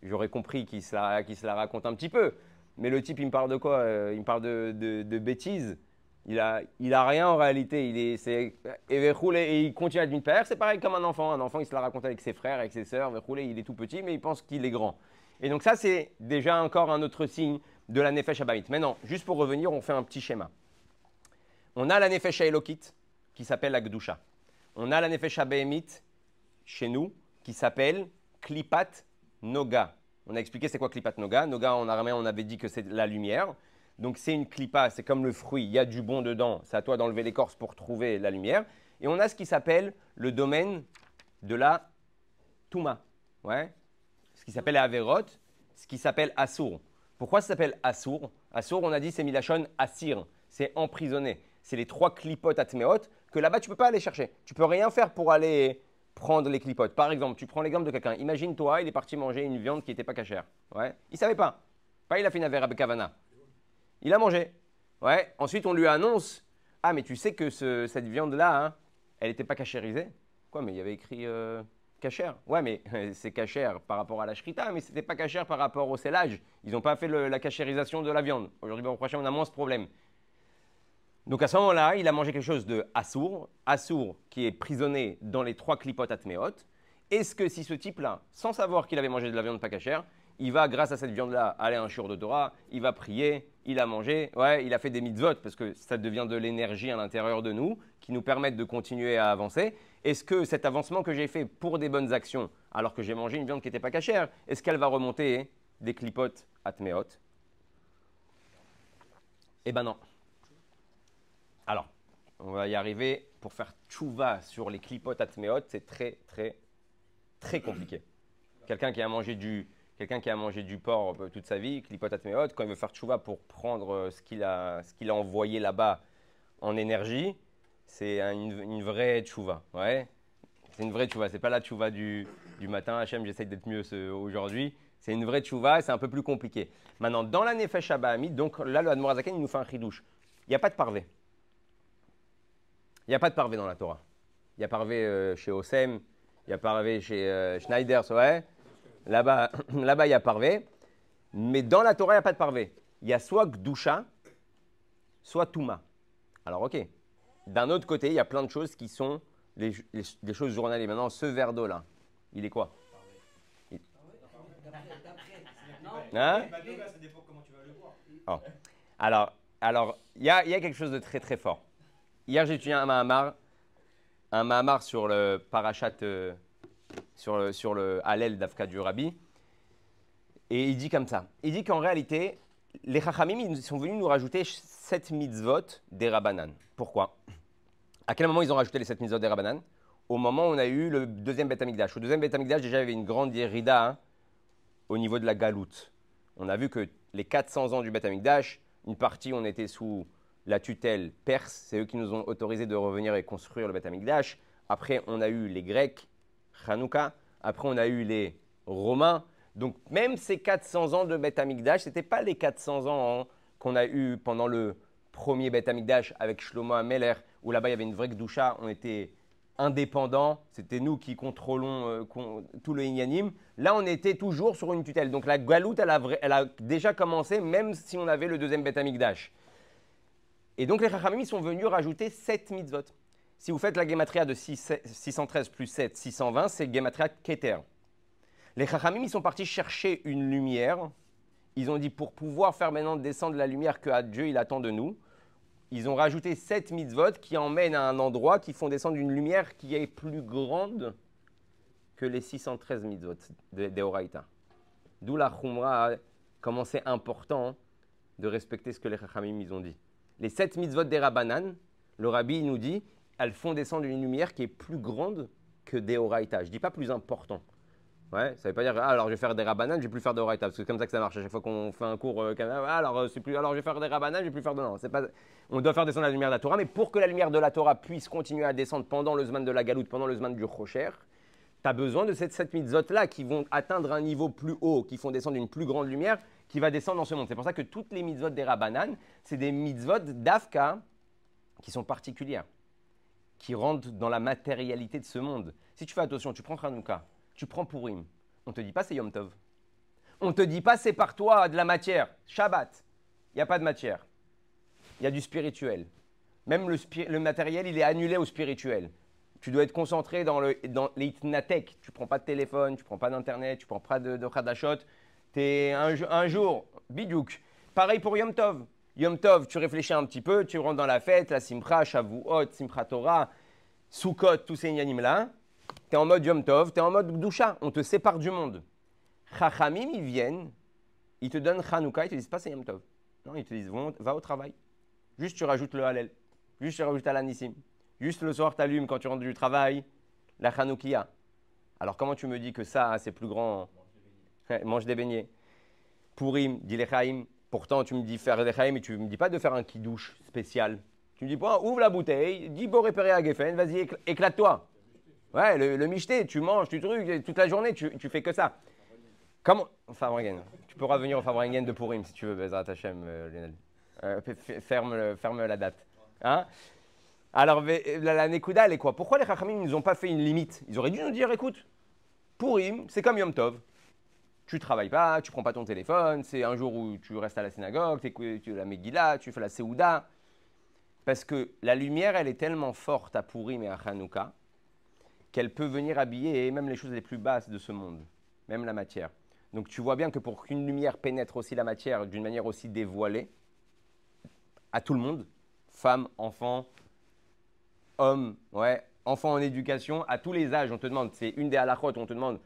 [0.01, 2.31] j'aurais compris qu'il se, la raconte un petit peu.
[2.77, 5.77] Mais le type, il me parle de quoi euh, Il me parle de, bêtises.
[6.25, 7.89] Il a, rien en réalité.
[7.89, 10.43] Il est, et, il continue à être mitpaer.
[10.45, 11.33] C'est pareil comme un enfant.
[11.33, 13.11] Un enfant, il se la raconte avec ses frères, avec ses sœurs.
[13.37, 14.97] il est tout petit, mais il pense qu'il est grand.
[15.43, 17.59] Et donc ça, c'est déjà encore un autre signe
[17.89, 18.63] de la Nefesh Abamit.
[18.69, 20.49] Maintenant, juste pour revenir, on fait un petit schéma.
[21.75, 22.79] On a la Nefesh Elokit
[23.35, 24.19] qui s'appelle la Gdusha.
[24.77, 25.85] On a la Nefesh Abamit
[26.63, 27.13] chez nous
[27.43, 28.07] qui s'appelle
[28.39, 29.05] Klipat
[29.41, 29.97] Noga.
[30.27, 31.45] On a expliqué c'est quoi Klipat Noga.
[31.45, 33.53] Noga en araméen, on avait dit que c'est la lumière.
[33.99, 36.61] Donc c'est une klipa, c'est comme le fruit, il y a du bon dedans.
[36.63, 38.63] C'est à toi d'enlever l'écorce pour trouver la lumière.
[39.01, 40.85] Et on a ce qui s'appelle le domaine
[41.41, 41.89] de la
[42.69, 43.01] Touma.
[43.43, 43.73] Ouais,
[44.43, 45.25] ce qui s'appelle Averot,
[45.83, 46.79] ce qui s'appelle Assour.
[47.17, 48.31] Pourquoi ça s'appelle Assour?
[48.53, 51.43] Assour, on a dit, c'est Milachon Assir, c'est emprisonné.
[51.61, 52.99] C'est les trois clipotes atméot
[53.33, 54.31] que là-bas, tu ne peux pas aller chercher.
[54.45, 55.81] Tu peux rien faire pour aller
[56.15, 56.95] prendre les clipotes.
[56.95, 58.13] Par exemple, tu prends l'exemple de quelqu'un.
[58.13, 60.45] Imagine-toi, il est parti manger une viande qui n'était pas cachère.
[60.73, 60.95] Ouais.
[61.11, 61.59] Il savait pas.
[62.07, 63.13] Pas il a fait une avec Kavana.
[64.03, 64.53] Il a mangé.
[65.01, 65.33] Ouais.
[65.37, 66.45] Ensuite, on lui annonce
[66.81, 68.75] Ah, mais tu sais que cette viande-là, hein,
[69.19, 70.07] elle n'était pas cachérisée?
[70.49, 71.61] Quoi, mais il y avait écrit euh,
[72.03, 72.35] cachère.
[72.45, 75.89] Ouais, mais c'est cachère par rapport à la shrita, mais c'était pas cachère par rapport
[75.89, 76.41] au sellage.
[76.63, 78.49] Ils n'ont pas fait la cachérisation de la viande.
[78.61, 79.87] Aujourd'hui, au prochain, on a moins ce problème.
[81.25, 85.17] Donc à ce moment-là, il a mangé quelque chose de assour, assour qui est prisonné
[85.21, 86.51] dans les trois clipotes atméot.
[87.09, 90.03] Est-ce que si ce type-là, sans savoir qu'il avait mangé de la viande pas cachère,
[90.39, 93.47] il va, grâce à cette viande-là, aller à un shur de Torah, il va prier,
[93.65, 96.91] il a mangé, ouais, il a fait des mitzvot, parce que ça devient de l'énergie
[96.91, 99.75] à l'intérieur de nous, qui nous permettent de continuer à avancer.
[100.03, 103.37] Est-ce que cet avancement que j'ai fait pour des bonnes actions, alors que j'ai mangé
[103.37, 107.05] une viande qui n'était pas cachère, est-ce qu'elle va remonter des clipotes atméot
[109.65, 109.95] Eh ben non.
[111.65, 111.87] Alors,
[112.39, 113.29] on va y arriver.
[113.39, 116.57] Pour faire tchouva sur les clipotes atméot, c'est très, très,
[117.39, 118.01] très compliqué.
[118.67, 119.67] Quelqu'un qui a mangé du,
[120.03, 122.13] quelqu'un qui a mangé du porc euh, toute sa vie, clipote
[122.55, 126.01] quand il veut faire tchouva pour prendre euh, ce qu'il a, qu'il a envoyé là-bas
[126.61, 127.35] en énergie,
[127.87, 129.63] c'est une, vraie tchouva.
[129.73, 130.07] Ouais.
[130.71, 131.29] C'est une vraie tchouva.
[131.29, 132.27] C'est pas la tchouva du,
[132.59, 132.97] du matin.
[132.97, 134.73] Hachem, j'essaye d'être mieux aujourd'hui.
[134.99, 136.69] C'est une vraie tchouva et c'est un peu plus compliqué.
[136.99, 137.91] Maintenant, dans la Nefesh
[138.31, 140.03] donc là, le Admorazaken, il nous fait un chidouche.
[140.47, 141.05] Il n'y a pas de parvé.
[143.07, 144.01] Il n'y a pas de parvé dans la Torah.
[144.57, 145.99] Il y a parvé euh, chez Osem,
[146.47, 148.43] il y a parvé chez euh, Schneider, ouais.
[149.05, 150.65] Là-bas, là-bas, il y a parvé.
[151.33, 152.73] Mais dans la Torah, il n'y a pas de parvé.
[153.01, 154.05] Il y a soit Gdusha,
[155.23, 155.81] soit Touma.
[156.45, 156.77] Alors, ok,
[157.47, 159.21] d'un autre côté, il y a plein de choses qui sont
[159.57, 159.73] les,
[160.33, 160.87] choses journalières.
[160.87, 161.83] Maintenant, ce verre d'eau-là,
[162.33, 162.73] il est quoi?
[166.15, 166.45] Hein?
[168.27, 168.39] Oh.
[168.99, 171.63] Alors, alors, il y, a, quelque chose de très très fort.
[172.27, 173.33] Hier, j'ai étudié un Mahamar,
[174.31, 176.33] un Mahamar sur le parachat, euh,
[177.15, 179.13] sur le, sur le Hallel d'Afka du Rabbi.
[180.49, 181.27] Et il dit comme ça.
[181.41, 182.39] Il dit qu'en réalité,
[182.83, 186.51] les Chachamim, ils sont venus nous rajouter 7 mitzvot des Rabbanan.
[186.75, 187.15] Pourquoi?
[188.07, 189.61] À quel moment ils ont rajouté les 7 mitzvot des Rabbanan?
[190.09, 191.95] Au moment où on a eu le deuxième Beth Amikdash.
[191.95, 193.97] Au deuxième Beth Amikdash, déjà, il y avait une grande irida hein,
[194.89, 195.91] au niveau de la galoute.
[196.37, 200.05] On a vu que les 400 ans du Beth Amikdash, une partie, on était sous
[200.45, 201.53] la tutelle perse.
[201.67, 204.37] C'est eux qui nous ont autorisé de revenir et construire le Beth Amikdash.
[204.67, 206.07] Après, on a eu les Grecs,
[206.69, 207.13] Hanouka.
[207.41, 209.23] Après, on a eu les Romains.
[209.55, 213.27] Donc, même ces 400 ans de Beth Amikdash, ce n'étaient pas les 400 ans hein,
[213.59, 214.75] qu'on a eu pendant le
[215.11, 218.67] premier Beth Amikdash avec Shlomo Ameler, où là-bas il y avait une vraie Gdusha, on
[218.67, 219.11] était
[219.57, 223.31] indépendants, c'était nous qui contrôlons euh, tout le Inyanim.
[223.57, 225.11] Là, on était toujours sur une tutelle.
[225.11, 228.63] Donc la galoute, elle a, elle a déjà commencé, même si on avait le deuxième
[228.63, 229.31] Beth Amikdash.
[230.57, 232.83] Et donc les Chachamim sont venus rajouter 7 mitzvot.
[233.43, 237.57] Si vous faites la gematria de 613 plus 7, 620, c'est gematria Keter.
[238.55, 240.89] Les Chachamim, ils sont partis chercher une lumière.
[241.57, 244.71] Ils ont dit pour pouvoir faire maintenant descendre la lumière que Dieu il attend de
[244.71, 244.97] nous,
[245.71, 249.57] ils ont rajouté 7 mitzvot qui emmènent à un endroit qui font descendre une lumière
[249.57, 250.95] qui est plus grande
[251.97, 253.15] que les 613 mitzvot
[253.51, 254.23] des Oraïta.
[255.01, 255.95] D'où la Khumra a
[256.39, 257.57] commencé important
[258.19, 259.75] de respecter ce que les Chachamim ils ont dit.
[260.21, 261.55] Les 7 mitzvot des Rabbanan,
[261.97, 262.81] le Rabbi nous dit,
[263.17, 265.29] elles font descendre une lumière qui est plus grande
[265.65, 266.39] que des Oraïta.
[266.39, 267.41] Je ne dis pas plus important.
[268.13, 269.99] Ouais, ça veut pas dire, ah, alors je vais faire des rabananes, je vais plus
[269.99, 271.17] faire de Oraita, parce que c'est comme ça que ça marche.
[271.17, 273.63] À chaque fois qu'on fait un cours, euh, ah, alors, euh, plus, alors je vais
[273.63, 274.61] faire des rabananes, je vais plus faire de.
[274.61, 275.01] Non, c'est pas,
[275.49, 277.39] on doit faire descendre la lumière de la Torah, mais pour que la lumière de
[277.39, 280.35] la Torah puisse continuer à descendre pendant le Zman de la Galoute, pendant le Zman
[280.35, 280.91] du Rocher,
[281.63, 284.97] tu as besoin de ces sept mitzvot-là qui vont atteindre un niveau plus haut, qui
[284.97, 287.27] font descendre une plus grande lumière, qui va descendre dans ce monde.
[287.27, 290.77] C'est pour ça que toutes les mitzvot des rabananes, c'est des mitzvot d'Afka
[291.63, 292.43] qui sont particulières,
[293.43, 295.53] qui rentrent dans la matérialité de ce monde.
[295.75, 298.05] Si tu fais attention, tu prends Hanouka, tu prends Purim,
[298.45, 299.35] on ne te dit pas c'est Yom Tov.
[300.21, 302.07] On ne te dit pas c'est par toi de la matière.
[302.25, 302.85] Shabbat,
[303.33, 304.05] il n'y a pas de matière.
[305.01, 305.87] Il y a du spirituel.
[306.47, 308.89] Même le, matériel, il est annulé au spirituel.
[309.41, 311.13] Tu dois être concentré dans, le, dans les
[311.81, 314.29] Tu prends pas de téléphone, tu prends pas d'internet, tu prends pas de, de.
[315.33, 317.41] Tu es un, un, jour, bidouk.
[317.75, 318.65] Pareil pour Yom Tov.
[318.95, 322.51] Yom Tov, tu réfléchis un petit peu, tu rentres dans la fête, la Simcha, Shavuot,
[322.51, 323.29] Simcha Torah,
[323.89, 325.29] Sukkot, tous ces yanim là
[325.89, 328.29] tu es en mode Yom Tov, tu es en mode Gdusha, on te sépare du
[328.29, 328.63] monde.
[329.37, 330.51] Chachamim, ils viennent,
[331.21, 332.81] ils te donnent Chanukah, ils te disent pas c'est Yom Tov.
[333.25, 334.53] Non, ils te disent va au travail.
[335.17, 336.11] Juste tu rajoutes le Hallel.
[336.59, 337.53] Juste tu rajoutes l'Anissim.
[337.99, 339.83] Juste le soir, tu quand tu rentres du travail
[340.39, 341.07] la Chanoukia.
[341.79, 343.69] Alors comment tu me dis que ça, c'est plus grand?
[344.63, 345.29] Mange des beignets.
[346.15, 346.87] Pourim, dit les
[347.53, 350.15] Pourtant, tu me dis faire des mais tu me dis pas de faire un kidouche
[350.27, 350.79] spécial.
[351.13, 354.67] Tu me dis pas, ouvre la bouteille, dis beau réparer à Geffen, vas-y, éclate-toi.
[355.35, 358.57] Ouais, le, le tu manges, tu trucs, toute la journée, tu, tu fais que ça.
[359.43, 360.41] Comment Favringen.
[360.67, 363.53] Tu pourras venir au Favringen de Pourim si tu veux, Bezrat Hashem, euh, Lionel.
[364.03, 364.19] Euh,
[364.59, 365.85] ferme, ferme la date.
[366.23, 366.47] Hein?
[367.33, 368.95] Alors, la, la elle est quoi?
[368.95, 370.63] Pourquoi les Chachamim ne nous ont pas fait une limite?
[370.69, 371.67] Ils auraient dû nous dire écoute,
[372.39, 373.59] Pourim, c'est comme Yom Tov.
[374.53, 377.41] Tu travailles pas, tu prends pas ton téléphone, c'est un jour où tu restes à
[377.41, 377.99] la synagogue,
[378.39, 380.07] tu la Megillah, tu fais la Seouda.
[381.05, 384.31] Parce que la lumière, elle est tellement forte à Pourim et à Hanouka
[385.31, 388.05] qu'elle peut venir habiller même les choses les plus basses de ce monde,
[388.47, 389.09] même la matière.
[389.53, 392.69] Donc tu vois bien que pour qu'une lumière pénètre aussi la matière d'une manière aussi
[392.69, 393.31] dévoilée,
[394.71, 395.25] à tout le monde,
[395.71, 396.67] femmes, enfants,
[397.97, 401.57] hommes, ouais, enfants en éducation, à tous les âges, on te demande, c'est une des
[401.57, 402.39] halakhot, on te demande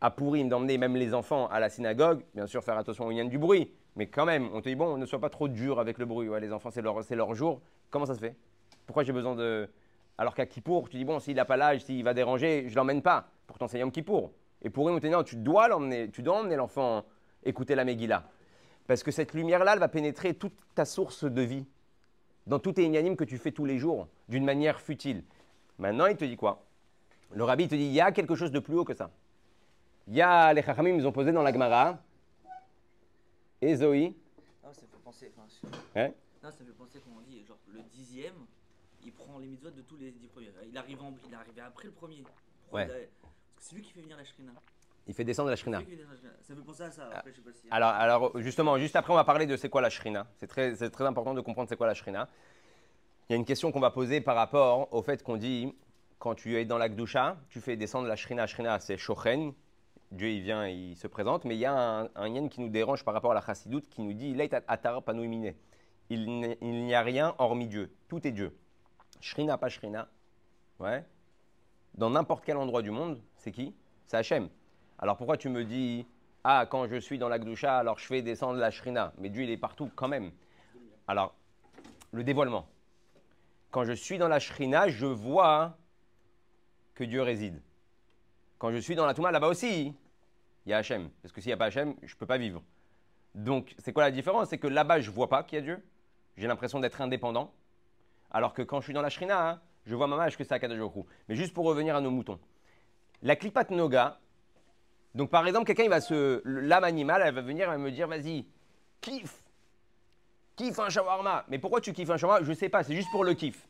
[0.00, 3.24] à Pourim d'emmener même les enfants à la synagogue, bien sûr faire attention au lien
[3.24, 5.98] du bruit, mais quand même, on te dit, bon, ne sois pas trop dur avec
[5.98, 7.60] le bruit, les enfants, c'est leur, leur jour.
[7.90, 8.36] Comment ça se fait?
[8.84, 9.68] Pourquoi j'ai besoin de,
[10.18, 12.76] alors qu'à Kippour, tu dis, bon, s'il n'a pas l'âge, s'il va déranger, je ne
[12.76, 13.28] l'emmène pas.
[13.46, 14.32] Pourtant, c'est Yom Kippour.
[14.62, 17.04] Et pour une non, tu dois l'emmener, tu dois emmener l'enfant
[17.44, 18.24] écouter la Megillah.
[18.86, 21.66] Parce que cette lumière-là, elle va pénétrer toute ta source de vie,
[22.46, 25.22] dans tout tes inanimes que tu fais tous les jours, d'une manière futile.
[25.78, 26.64] Maintenant, il te dit quoi?
[27.32, 29.10] Le rabbi te dit, il y a quelque chose de plus haut que ça.
[30.08, 31.98] Il y a, les chachamim, ils ont posé dans la Gemara,
[33.60, 34.14] et Zoé.
[34.64, 35.32] Non, ça fait penser,
[35.96, 36.10] hein
[36.42, 38.34] non, ça fait penser, comme on dit, genre le dixième,
[39.04, 40.50] il prend les mitzvot de tous les dix premiers.
[40.68, 42.22] Il arrive, il arrivé après le premier.
[42.72, 42.86] Ouais.
[42.86, 43.08] Parce que
[43.58, 44.52] c'est lui qui fait venir la shrina.
[45.08, 45.80] Il fait descendre la shrina.
[46.42, 47.08] Ça fait penser à ça.
[47.12, 47.66] Après, je sais pas si...
[47.70, 50.26] alors, alors, justement, juste après, on va parler de c'est quoi la shrina.
[50.36, 52.28] C'est très, très important de comprendre c'est quoi la shrina.
[53.28, 55.74] Il y a une question qu'on va poser par rapport au fait qu'on dit,
[56.18, 58.46] quand tu es dans la Gdusha, tu fais descendre la shrina.
[58.46, 59.52] Shrina, c'est Shochen.
[60.16, 61.44] Dieu, il vient, il se présente.
[61.44, 63.88] Mais il y a un, un yen qui nous dérange par rapport à la chassidoute
[63.88, 64.36] qui nous dit,
[64.68, 65.02] atar
[66.10, 67.94] Il n'y a rien hormis Dieu.
[68.08, 68.56] Tout est Dieu.
[69.20, 70.08] Shrina, pas Shrina,
[70.78, 71.04] ouais,
[71.94, 73.74] dans n'importe quel endroit du monde, c'est qui?
[74.06, 74.48] C'est Hachem.
[74.98, 76.06] Alors pourquoi tu me dis,
[76.44, 79.12] ah, quand je suis dans la Gdusha, alors je fais descendre la Shrina?
[79.18, 80.30] Mais Dieu, il est partout quand même.
[81.08, 81.34] Alors,
[82.12, 82.66] le dévoilement.
[83.70, 85.76] Quand je suis dans la Shrina, je vois
[86.94, 87.60] que Dieu réside.
[88.58, 89.94] Quand je suis dans la Touma, là-bas aussi,
[90.66, 91.08] il y a Hachem.
[91.22, 92.62] Parce que s'il n'y a pas Hachem, je ne peux pas vivre.
[93.34, 94.48] Donc, c'est quoi la différence?
[94.48, 95.82] C'est que là-bas, je ne vois pas qu'il y a Dieu.
[96.36, 97.52] J'ai l'impression d'être indépendant.
[98.30, 100.78] Alors que quand je suis dans la Shrina, hein, je vois Mamash que c'est Akadosh
[101.28, 102.38] Mais juste pour revenir à nos moutons.
[103.22, 104.18] La Klipat Noga,
[105.16, 106.42] donc par exemple, quelqu'un, il va se.
[106.44, 108.44] L'âme animale, elle va venir, elle va me dire vas-y,
[109.00, 109.42] kiffe.
[110.56, 111.46] Kiffe un shawarma.
[111.48, 112.44] Mais pourquoi tu kiffes un shawarma?
[112.44, 113.66] Je ne sais pas, c'est juste pour le kiff.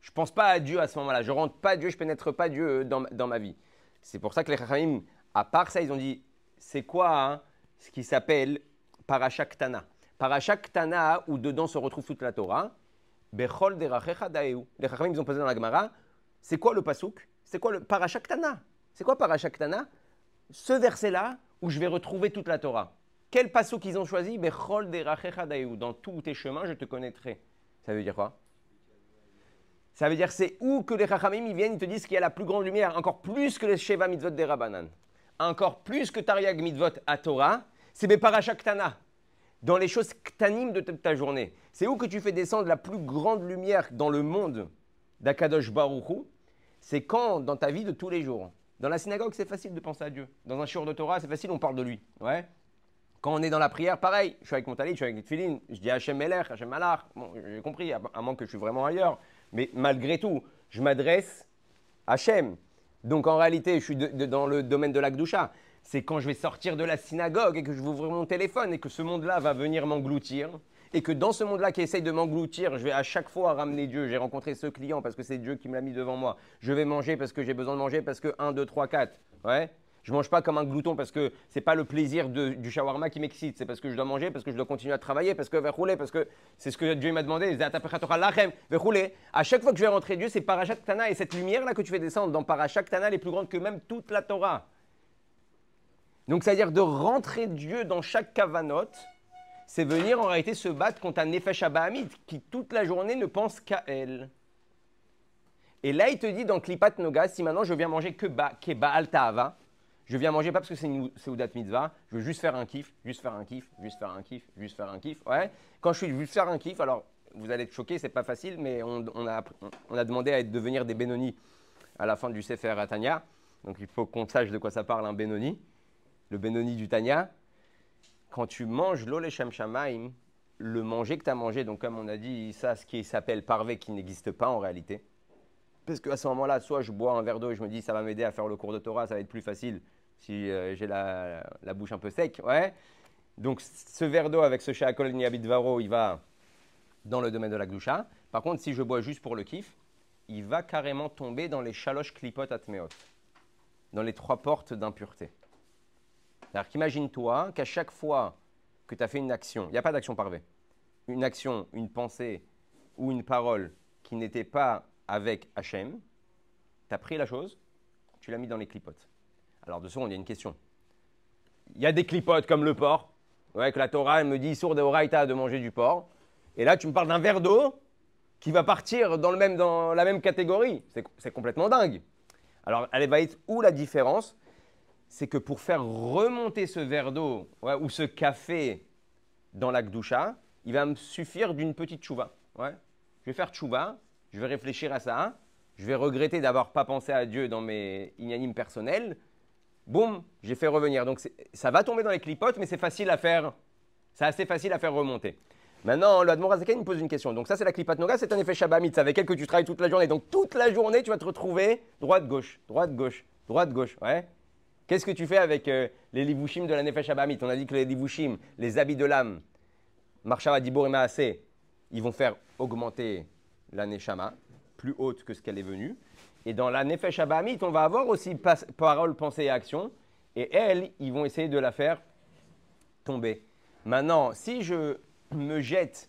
[0.00, 1.22] Je pense pas à Dieu à ce moment-là.
[1.22, 3.56] Je rentre pas à Dieu, je pénètre pas Dieu dans, dans ma vie.
[4.00, 5.02] C'est pour ça que les Chachamim,
[5.34, 6.22] à part ça, ils ont dit
[6.58, 7.42] c'est quoi hein,
[7.78, 8.60] ce qui s'appelle
[9.06, 9.84] Parashaktana
[10.18, 12.74] Parashaktana, où dedans se retrouve toute la Torah.
[13.32, 14.64] Bechol derachecha daeu.
[14.78, 15.90] Les Chachamim, ils ont posé dans la Gemara
[16.40, 18.60] c'est quoi le pasouk C'est quoi le Parashaktana
[18.94, 19.88] C'est quoi Parashaktana
[20.50, 22.96] Ce verset-là où je vais retrouver toute la Torah.
[23.32, 24.38] Quel pasouk ils ont choisi?
[24.38, 25.76] Bechol derachecha daeu.
[25.76, 27.40] Dans tous tes chemins, je te connaîtrai.
[27.84, 28.38] Ça veut dire quoi?
[29.92, 32.18] Ça veut dire c'est où que les Chachamim ils viennent, ils te disent qu'il y
[32.18, 34.88] a la plus grande lumière, encore plus que les Sheva Mitzvot des Rabbanan,
[35.38, 38.96] encore plus que Tariag Mitzvot à Torah, c'est Parashaktana,
[39.62, 41.54] dans les choses ktanim de ta journée.
[41.72, 44.68] C'est où que tu fais descendre la plus grande lumière dans le monde
[45.20, 46.26] d'Akadosh Baruchou
[46.80, 48.52] C'est quand dans ta vie de tous les jours.
[48.80, 50.28] Dans la synagogue, c'est facile de penser à Dieu.
[50.44, 52.00] Dans un shiur de Torah, c'est facile, on parle de lui.
[52.20, 52.46] Ouais.
[53.22, 55.16] Quand on est dans la prière, pareil, je suis avec mon talit, je suis avec
[55.16, 57.00] les tefillin, je dis Hachem Meler, Hachem Malach.
[57.16, 59.18] Bon, j'ai compris, à moins que je suis vraiment ailleurs.
[59.52, 61.46] Mais malgré tout, je m'adresse
[62.06, 62.56] à Hachem.
[63.06, 65.52] Donc en réalité, je suis dans le domaine de l'Akdoucha.
[65.84, 68.72] C'est quand je vais sortir de la synagogue et que je vais ouvrir mon téléphone
[68.72, 70.50] et que ce monde-là va venir m'engloutir.
[70.92, 73.86] Et que dans ce monde-là qui essaye de m'engloutir, je vais à chaque fois ramener
[73.86, 74.08] Dieu.
[74.08, 76.36] J'ai rencontré ce client parce que c'est Dieu qui me l'a mis devant moi.
[76.58, 79.20] Je vais manger parce que j'ai besoin de manger parce que 1, 2, 3, 4.
[79.44, 79.70] Ouais
[80.06, 83.18] je mange pas comme un glouton parce que c'est pas le plaisir du shawarma qui
[83.18, 85.48] m'excite, c'est parce que je dois manger, parce que je dois continuer à travailler, parce
[85.48, 87.58] que rouler, parce que c'est ce que Dieu m'a demandé.
[89.32, 91.74] À chaque fois que je vais rentrer Dieu, c'est Parashat Tana et cette lumière là
[91.74, 94.22] que tu fais descendre dans Parashat Tana, elle est plus grande que même toute la
[94.22, 94.68] Torah.
[96.28, 98.88] Donc c'est-à-dire de rentrer Dieu dans chaque kavanot,
[99.66, 103.26] c'est venir en réalité se battre contre un Nefesh Abahamid qui toute la journée ne
[103.26, 104.30] pense qu'à elle.
[105.82, 108.52] Et là, il te dit dans Klipat Noga, si maintenant je viens manger que ba,
[108.76, 109.56] Baal Ta'ava,
[110.06, 112.64] je viens manger pas parce que c'est une Seudat Mitzvah, je veux juste faire un
[112.64, 115.18] kiff, juste faire un kiff, juste faire un kiff, juste faire un kiff.
[115.26, 115.50] Ouais.
[115.80, 118.56] Quand je suis juste faire un kiff, alors vous allez être choqués, c'est pas facile,
[118.58, 121.34] mais on, a, demandé à devenir des Benoni
[121.98, 123.24] à la fin du Sefer Atania.
[123.64, 125.58] Donc il faut qu'on sache de quoi ça parle un Benoni,
[126.30, 127.30] le Benoni du Tanya.
[128.30, 130.12] Quand tu manges l'Oleshem Shamaim,
[130.58, 133.44] le manger que tu as mangé, donc comme on a dit, ça, ce qui s'appelle
[133.44, 135.02] parvé, qui n'existe pas en réalité.
[135.84, 137.92] Parce qu'à ce moment-là, soit je bois un verre d'eau et je me dis ça
[137.92, 139.80] va m'aider à faire le cours de Torah, ça va être plus facile
[140.20, 141.42] si euh, j'ai la,
[141.74, 142.40] bouche un peu sec.
[142.44, 142.74] Ouais.
[143.38, 146.20] Donc ce verre d'eau avec ce Shakol Niabidvaro, il va
[147.04, 148.06] dans le domaine de la gloucha.
[148.32, 149.76] Par contre, si je bois juste pour le kiff,
[150.28, 152.88] il va carrément tomber dans les chaloches clipot atmeot,
[153.92, 155.30] dans les trois portes d'impureté.
[156.40, 158.36] C'est-à-dire qu'imagine-toi qu'à chaque fois
[158.86, 160.42] que tu as fait une action, il n'y a pas d'action parvée,
[161.08, 162.42] une action, une pensée
[162.96, 166.00] ou une parole qui n'était pas avec Hachem,
[166.88, 167.58] tu as pris la chose,
[168.20, 169.08] tu l'as mis dans les clipotes.
[169.66, 170.54] Alors, de seconde, il y a une question.
[171.74, 173.10] Il y a des clipotes comme le porc,
[173.54, 176.08] ouais, que la Torah me dit sourd de Horaïta de manger du porc.
[176.56, 177.74] Et là, tu me parles d'un verre d'eau
[178.38, 180.82] qui va partir dans, le même, dans la même catégorie.
[181.18, 182.00] C'est complètement dingue.
[182.64, 184.36] Alors, elle va être où la différence?
[185.08, 187.48] C'est que pour faire remonter ce verre d'eau
[187.80, 188.86] ou ce café
[189.52, 192.34] dans la Gdusha, il va me suffire d'une petite chouva.
[192.56, 192.74] Ouais.
[193.22, 193.98] Je vais faire chouva,
[194.32, 195.38] je vais réfléchir à ça,
[195.76, 199.16] je vais regretter d'avoir pas pensé à Dieu dans mes ignanimes personnels,
[199.86, 201.04] boum, j'ai fait revenir.
[201.04, 201.20] Donc
[201.52, 203.52] ça va tomber dans les clipotes, mais c'est facile à faire,
[204.14, 205.38] c'est assez facile à faire remonter.
[205.84, 207.32] Maintenant, le Admorazaken me pose une question.
[207.32, 209.46] Donc ça, c'est la clipate noga, c'est un effet Shabbat C'est avec elle que tu
[209.46, 210.08] travailles toute la journée.
[210.08, 213.96] Donc toute la journée, tu vas te retrouver droite-gauche, droite-gauche, droite-gauche.
[214.02, 214.26] Ouais.
[214.86, 217.66] Qu'est-ce que tu fais avec euh, les livushim de la Nefesh Abamit On a dit
[217.66, 219.40] que les livushim, les habits de l'âme,
[220.24, 221.40] Marshava Dibor et
[221.92, 223.26] ils vont faire augmenter
[223.72, 224.34] la Neshama,
[224.76, 225.96] plus haute que ce qu'elle est venue.
[226.46, 228.36] Et dans la Nefesh Abamit, on va avoir aussi
[228.76, 229.90] parole, pensée et action.
[230.36, 232.00] Et elles, ils vont essayer de la faire
[233.04, 233.44] tomber.
[233.84, 234.96] Maintenant, si je
[235.32, 236.08] me jette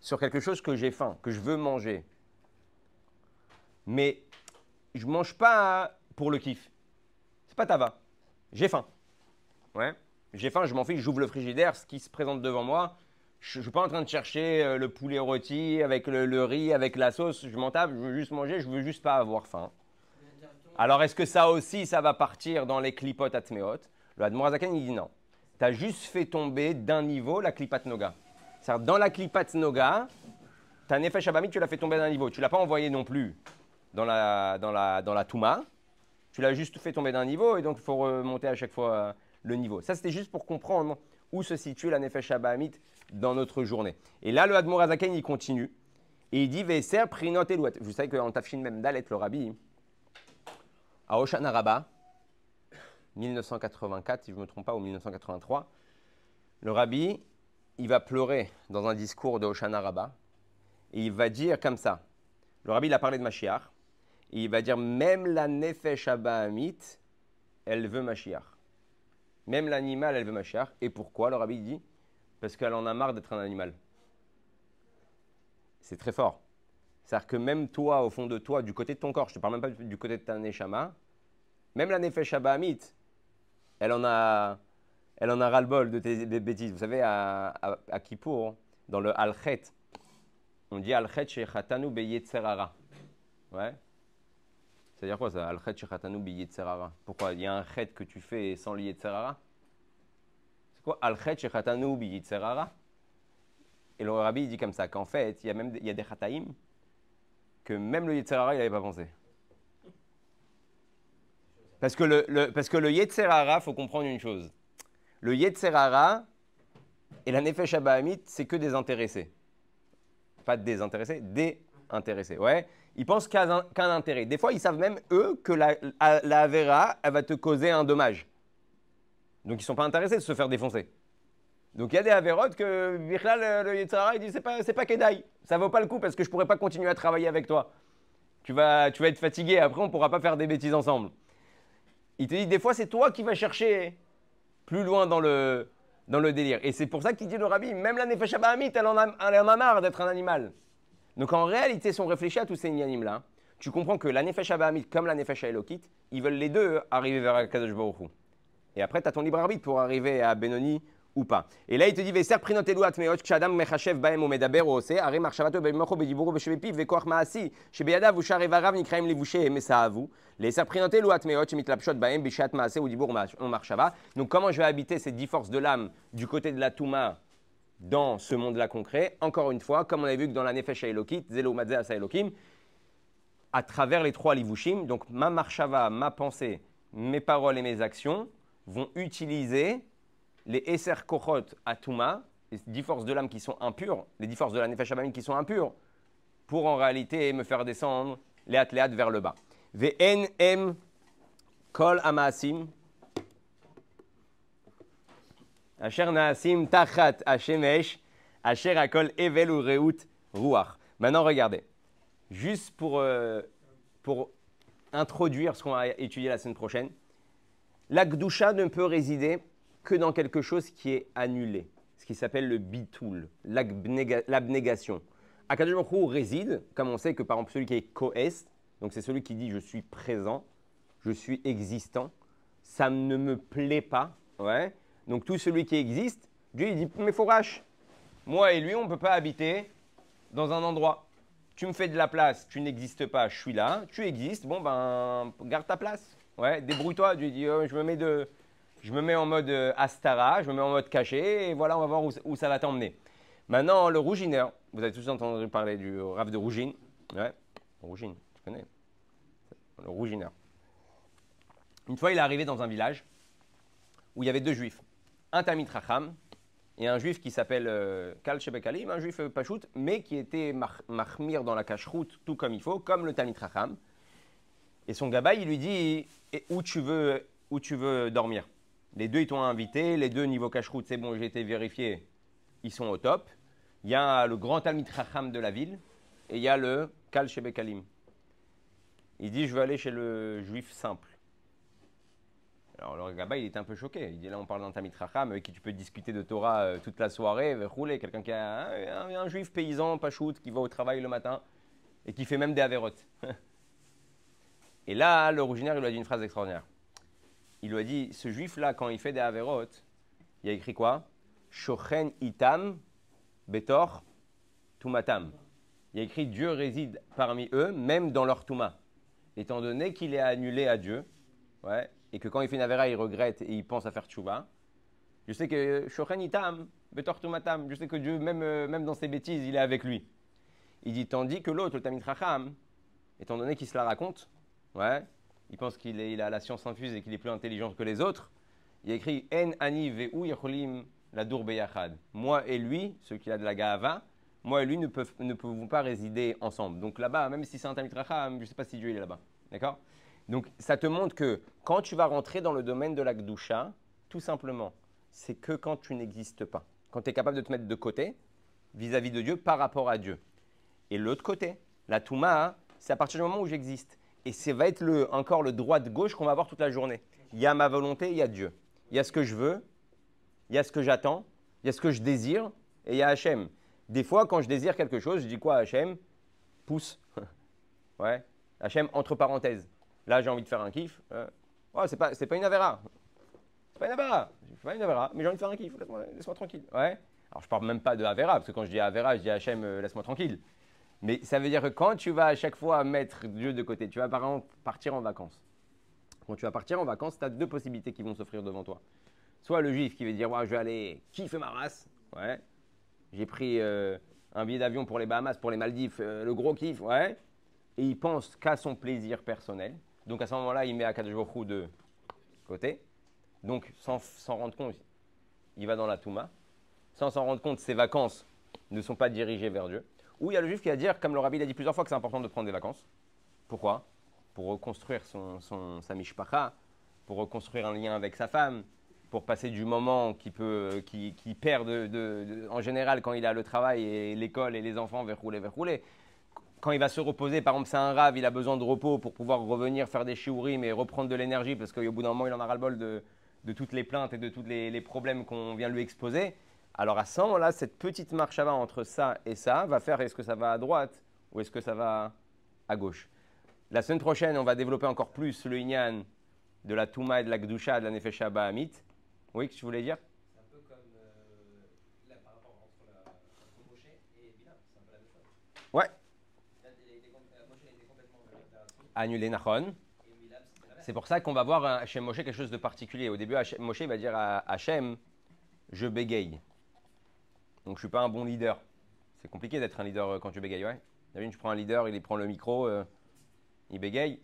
[0.00, 2.04] sur quelque chose que j'ai faim, que je veux manger,
[3.86, 4.24] mais
[4.96, 6.70] je ne mange pas pour le kiff,
[7.46, 8.00] c'est pas tava.
[8.52, 8.84] J'ai faim.
[9.76, 9.92] Ouais.
[10.34, 12.98] J'ai faim, je m'en fiche, j'ouvre le frigidaire, ce qui se présente devant moi,
[13.40, 16.72] je ne suis pas en train de chercher euh, le poulet rôti avec le, riz,
[16.72, 17.46] avec la sauce.
[17.46, 19.70] Je m'en tape, je veux juste manger, je veux juste pas avoir faim.
[20.76, 23.78] Alors, est-ce que ça aussi, ça va partir dans les clipotes atmeot
[24.16, 25.10] Le Admorazaken, il dit non.
[25.58, 28.14] Tu as juste fait tomber d'un niveau la clipat noga.
[28.60, 30.08] C'est-à-dire, dans la clipat noga,
[30.86, 32.30] ta nefesh tu l'as fait tomber d'un niveau.
[32.30, 33.34] Tu l'as pas envoyé non plus
[33.94, 35.62] dans la, dans la, dans la touma.
[36.32, 38.92] Tu l'as juste fait tomber d'un niveau et donc il faut remonter à chaque fois
[38.92, 39.80] euh, le niveau.
[39.80, 40.98] Ça, c'était juste pour comprendre
[41.32, 42.30] où se situe la Nefesh
[43.12, 43.96] dans notre journée.
[44.22, 45.72] Et là, le Admor Azaken, il continue.
[46.32, 47.72] Et il dit Veser prinot elouet.
[47.80, 49.52] Vous savez qu'en Tafshin même Dalet, le rabbi,
[51.08, 51.88] à Oshana Rabba,
[53.16, 55.68] 1984, si je ne me trompe pas, ou 1983,
[56.60, 57.20] le rabbi,
[57.78, 60.14] il va pleurer dans un discours de Oshana Rabba.
[60.92, 62.02] Et il va dire comme ça.
[62.64, 63.62] Le rabbi, il a parlé de Mashiach.
[64.32, 66.76] Et il va dire même la Nefesh Abahamit,
[67.64, 68.42] elle veut Mashiach.
[69.46, 70.68] Même l'animal, elle veut Mashiach.
[70.80, 71.80] Et pourquoi Le rabbi dit
[72.40, 73.74] Parce qu'elle en a marre d'être un animal.
[75.80, 76.40] C'est très fort.
[77.04, 79.36] C'est-à-dire que même toi, au fond de toi, du côté de ton corps, je ne
[79.36, 80.94] te parle même pas du côté de ta neshama,
[81.74, 82.80] même la nefesh abahamit,
[83.78, 84.58] elle en a,
[85.16, 86.72] elle en a ras-le-bol de tes bêtises.
[86.72, 87.54] Vous savez, à,
[87.90, 88.56] à, Kippour,
[88.88, 89.72] dans le Al-Khet,
[90.70, 92.74] on dit Al-Khet shechatanu beyetzerara.
[93.52, 93.74] Ouais.
[94.96, 96.92] C'est-à-dire quoi ça Al-Khet shechatanu beyetzerara.
[97.04, 97.32] Pourquoi?
[97.32, 99.47] Il y a un Khet que tu fais sans l'yetzerara C'est
[100.96, 100.98] quoi
[103.98, 105.94] et le rabbi dit comme ça qu'en fait, il y a même il y a
[105.94, 106.54] des khataïm
[107.64, 109.06] que même le Yetzerara, il n'avait pas pensé.
[111.80, 114.52] Parce que le, le parce que le faut comprendre une chose.
[115.20, 116.24] Le Yetzerara
[117.26, 119.30] et la Nefesh Abahamit, c'est que des intéressés.
[120.44, 122.38] Pas des intéressés, des intéressés.
[122.38, 122.66] Ouais.
[122.96, 124.24] Ils pensent qu'à un, intérêt.
[124.24, 127.84] Des fois, ils savent même, eux, que la, la Avera, elle va te causer un
[127.84, 128.26] dommage.
[129.44, 130.88] Donc, ils sont pas intéressés de se faire défoncer.
[131.74, 134.72] Donc il y a des avérotes que le, le Yetzara, il dit c'est pas, c'est
[134.72, 137.28] pas Kedai, ça vaut pas le coup parce que je pourrais pas continuer à travailler
[137.28, 137.70] avec toi.
[138.42, 141.10] Tu vas, tu vas être fatigué, après on pourra pas faire des bêtises ensemble.
[142.18, 143.96] Il te dit des fois c'est toi qui vas chercher
[144.66, 145.70] plus loin dans le,
[146.08, 146.58] dans le délire.
[146.62, 149.14] Et c'est pour ça qu'il dit le rabbi, même la Nefesh Abahamit, elle, en a,
[149.28, 150.52] elle en a marre d'être un animal.
[151.16, 153.22] Donc en réalité, si on réfléchit à tous ces inanimes là,
[153.58, 157.20] tu comprends que la Nefesh Abahamit comme la Nefesh Elokit, ils veulent les deux arriver
[157.20, 158.10] vers Akadosh Baruch
[158.78, 160.80] Et après, tu as ton libre arbitre pour arriver à Benoni
[161.16, 161.48] ou pas.
[161.68, 164.92] Et là, il te dit, Veser prinotelu atmeot, kshadam mechachev baem ou medaber ou ose,
[164.92, 170.52] are marshavato bemocho bediburo beshebepiv vekoach maasi, shebeyadav ou shar evarav nikraim livushe emesaavu, les
[170.52, 173.94] ser prinotelu atmeot, shemitlapshot baem bishat maase ou dibur marshava.
[174.14, 177.18] Donc, comment je vais habiter ces dix forces de l'âme du côté de la Touma
[177.80, 180.84] dans ce monde-là concret Encore une fois, comme on a vu que dans la Nefesh
[180.84, 182.30] Elokit, Zelo Madzeh Elokim,
[183.52, 186.60] à travers les trois livushim, donc ma marshava, ma pensée,
[186.92, 188.28] mes paroles et mes actions
[188.68, 189.84] vont utiliser
[190.46, 194.52] les Esser Kochot Atuma, les dix forces de l'âme qui sont impures, les dix forces
[194.52, 195.72] de la Nefesh qui sont impures,
[196.46, 199.34] pour en réalité me faire descendre les athlètes vers le bas.
[199.74, 200.74] Vn
[201.72, 202.66] Kol Amasim.
[205.80, 207.98] Asher Naasim Tachat Hashemesh.
[208.42, 210.78] Asher Akol Evel ou Reut Ruach.
[210.98, 211.64] Maintenant, regardez.
[212.30, 213.42] Juste pour, euh,
[214.02, 214.30] pour
[214.92, 216.90] introduire ce qu'on va étudier la semaine prochaine.
[217.90, 219.38] La Gdusha ne peut résider
[219.82, 225.00] que dans quelque chose qui est annulé, ce qui s'appelle le bitoul, l'abnégation.
[225.48, 228.50] Akadosh réside, comme on sait que par exemple celui qui est koest,
[228.82, 230.44] donc c'est celui qui dit je suis présent,
[231.00, 232.10] je suis existant,
[232.62, 234.74] ça ne me plaît pas, ouais.
[235.06, 237.64] Donc tout celui qui existe, Dieu il dit mais fourrache,
[238.26, 239.70] moi et lui on ne peut pas habiter
[240.32, 241.08] dans un endroit.
[241.56, 244.60] Tu me fais de la place, tu n'existes pas, je suis là, tu existes, bon
[244.60, 247.16] ben garde ta place, ouais, débrouille-toi.
[247.16, 248.28] Dieu dit oh, je me mets de
[248.80, 251.76] je me mets en mode euh, Astara, je me mets en mode caché, et voilà,
[251.76, 252.96] on va voir où, ça va t'emmener.
[253.48, 256.72] Maintenant, le rougineur, vous avez tous entendu parler du rave de rougine.
[257.14, 257.32] Ouais,
[257.82, 258.64] rougine, tu connais.
[259.82, 260.32] Le rougineur.
[261.88, 263.04] Une fois, il est arrivé dans un village
[264.14, 264.80] où il y avait deux juifs.
[265.32, 266.14] Un Tamit Racham
[266.76, 270.54] et un juif qui s'appelle euh, Kal Shebekalim, un juif euh, Pachout, mais qui était
[270.88, 273.76] mahmir dans la cache-route, tout comme il faut, comme le Tamit Racham.
[274.88, 276.06] Et son gabaï, il lui dit
[276.48, 278.48] Où tu veux, où tu veux dormir?
[278.96, 279.98] Les deux, ils t'ont invité.
[279.98, 282.08] Les deux, niveau cache-route, c'est bon, j'ai été vérifié.
[282.64, 283.28] Ils sont au top.
[283.84, 285.78] Il y a le grand Talmid Chacham de la ville
[286.30, 287.84] et il y a le Kal Shebekalim.
[289.20, 291.06] Il dit Je veux aller chez le juif simple.
[292.78, 294.08] Alors le gaba, il est un peu choqué.
[294.08, 296.62] Il dit Là, on parle d'un Talmid Chacham avec qui tu peux discuter de Torah
[296.62, 297.98] euh, toute la soirée, rouler.
[297.98, 298.70] Quelqu'un qui a
[299.04, 301.42] un, juif paysan, pas shoot, qui va au travail le matin
[302.06, 303.06] et qui fait même des avérotes.
[304.88, 306.64] et là, l'originaire, il lui a dit une phrase extraordinaire
[307.62, 309.64] il lui a dit, ce juif-là, quand il fait des Averot,
[310.44, 311.08] il a écrit quoi?
[311.50, 312.78] Shochen itam
[313.48, 314.04] betor
[314.78, 315.32] tumatam.
[315.94, 318.78] Il a écrit Dieu réside parmi eux, même dans leur tuma.
[319.36, 321.04] Étant donné qu'il est annulé à Dieu,
[321.64, 324.06] ouais, et que quand il fait une Avera, il regrette et il pense à faire
[324.06, 324.46] tchouva.
[325.26, 327.68] Je sais que Shochen itam betor tumatam.
[327.70, 330.06] Je sais que Dieu, même, euh, même dans ses bêtises, il est avec lui.
[330.84, 332.54] Il dit tandis que l'autre, le Tamit Racham,
[333.18, 334.28] étant donné qu'il se la raconte,
[334.78, 335.02] ouais,
[335.50, 338.30] il pense qu'il a la science infuse et qu'il est plus intelligent que les autres.
[338.84, 340.32] Il écrit En ani ve'u
[341.12, 341.96] la beyachad.
[342.12, 344.02] Moi et lui, ceux qui a de la gava,
[344.44, 346.80] moi et lui ne, peuvent, ne pouvons pas résider ensemble.
[346.80, 349.18] Donc là-bas, même si c'est un Tamit je ne sais pas si Dieu est là-bas.
[349.50, 349.78] D'accord?
[350.28, 353.72] Donc ça te montre que quand tu vas rentrer dans le domaine de la Gdusha,
[354.08, 354.72] tout simplement,
[355.10, 356.64] c'est que quand tu n'existes pas.
[356.90, 358.14] Quand tu es capable de te mettre de côté
[358.74, 360.18] vis-à-vis de Dieu par rapport à Dieu.
[360.90, 361.58] Et l'autre côté,
[361.88, 363.98] la Touma, c'est à partir du moment où j'existe.
[364.28, 366.70] Et ça va être le, encore le droit de gauche qu'on va avoir toute la
[366.70, 367.00] journée.
[367.32, 368.52] Il y a ma volonté, il y a Dieu.
[368.90, 369.64] Il y a ce que je veux,
[370.50, 371.24] il y a ce que j'attends,
[371.62, 372.50] il y a ce que je désire,
[372.84, 373.48] et il y a Hachem.
[373.88, 375.96] Des fois, quand je désire quelque chose, je dis quoi à Hachem?
[376.66, 377.00] Pousse.
[378.00, 378.22] ouais.
[378.60, 379.66] Hachem, entre parenthèses.
[380.06, 381.00] Là, j'ai envie de faire un kiff.
[381.12, 381.26] Euh,
[381.72, 382.82] oh, c'est pas, pas une avéra.
[383.72, 384.30] C'est pas une avéra.
[384.56, 385.72] C'est pas une avéra, mais j'ai envie de faire un kiff.
[386.16, 386.64] Laisse-moi tranquille.
[386.74, 386.98] Ouais.
[387.30, 389.30] Alors, je parle même pas de avéra, parce que quand je dis avéra, je dis
[389.30, 390.38] Hachem, euh, laisse-moi tranquille.
[391.02, 393.88] Mais ça veut dire que quand tu vas à chaque fois mettre Dieu de côté,
[393.88, 395.40] tu vas par exemple partir en vacances.
[396.26, 398.80] Quand tu vas partir en vacances, tu as deux possibilités qui vont s'offrir devant toi.
[399.42, 401.88] Soit le juif qui veut dire Je vais aller kiffer ma race.
[402.16, 402.40] Ouais.
[403.12, 403.96] J'ai pris euh,
[404.34, 406.80] un billet d'avion pour les Bahamas, pour les Maldives, euh, le gros kiff.
[406.80, 407.16] Ouais.
[407.76, 409.74] Et il pense qu'à son plaisir personnel.
[410.06, 411.68] Donc à ce moment-là, il met Akadjokhu de
[412.46, 412.80] côté.
[413.44, 414.74] Donc sans s'en rendre compte,
[415.56, 416.28] il va dans la Touma.
[416.94, 418.26] Sans s'en rendre compte, ses vacances
[418.70, 419.84] ne sont pas dirigées vers Dieu.
[420.20, 421.74] Ou il y a le juif qui va dire, comme le rabbi l'a dit plusieurs
[421.74, 422.84] fois, que c'est important de prendre des vacances.
[423.46, 423.86] Pourquoi?
[424.34, 426.54] Pour reconstruire son, son, sa mishpacha,
[427.06, 428.64] pour reconstruire un lien avec sa femme,
[429.10, 433.42] pour passer du moment qui, peut, qui, perd de, en général quand il a le
[433.42, 435.82] travail et l'école et les enfants vers rouler, vers rouler.
[436.60, 438.98] Quand il va se reposer, par exemple, c'est un rave, il a besoin de repos
[438.98, 442.26] pour pouvoir revenir faire des shiurim et reprendre de l'énergie parce qu'au bout d'un moment,
[442.26, 443.02] il en a ras-le-bol de,
[443.44, 446.34] de, toutes les plaintes et de tous les, les problèmes qu'on vient lui exposer.
[446.80, 450.14] Alors à ce moment-là, cette petite marche avant entre ça et ça va faire est-ce
[450.14, 451.02] que ça va à droite
[451.32, 452.12] ou est-ce que ça va
[452.68, 453.08] à gauche?
[453.72, 456.04] La semaine prochaine, on va développer encore plus le Inyan
[456.64, 458.70] de la Touma et de la Gdusha de la Nefesha Bahamit.
[459.34, 459.96] Oui, que tu voulais dire?
[460.32, 463.10] C'est un peu comme euh, par rapport entre, la,
[463.68, 463.84] Moshe
[464.22, 465.26] et Bilam, c'est un peu la même chose.
[465.72, 465.90] Ouais.
[468.94, 469.74] Annulé Nachon.
[470.82, 473.08] C'est pour ça qu'on va voir chez Moshe quelque chose de particulier.
[473.08, 474.96] Au début, Moshe va dire à Hachem,
[475.72, 476.40] je bégaye.
[477.68, 478.58] Donc je suis pas un bon leader.
[479.20, 480.80] C'est compliqué d'être un leader euh, quand tu bégayes, ouais.
[481.30, 482.82] Tu prends un leader, il prend le micro, euh,
[483.68, 484.22] il bégaye.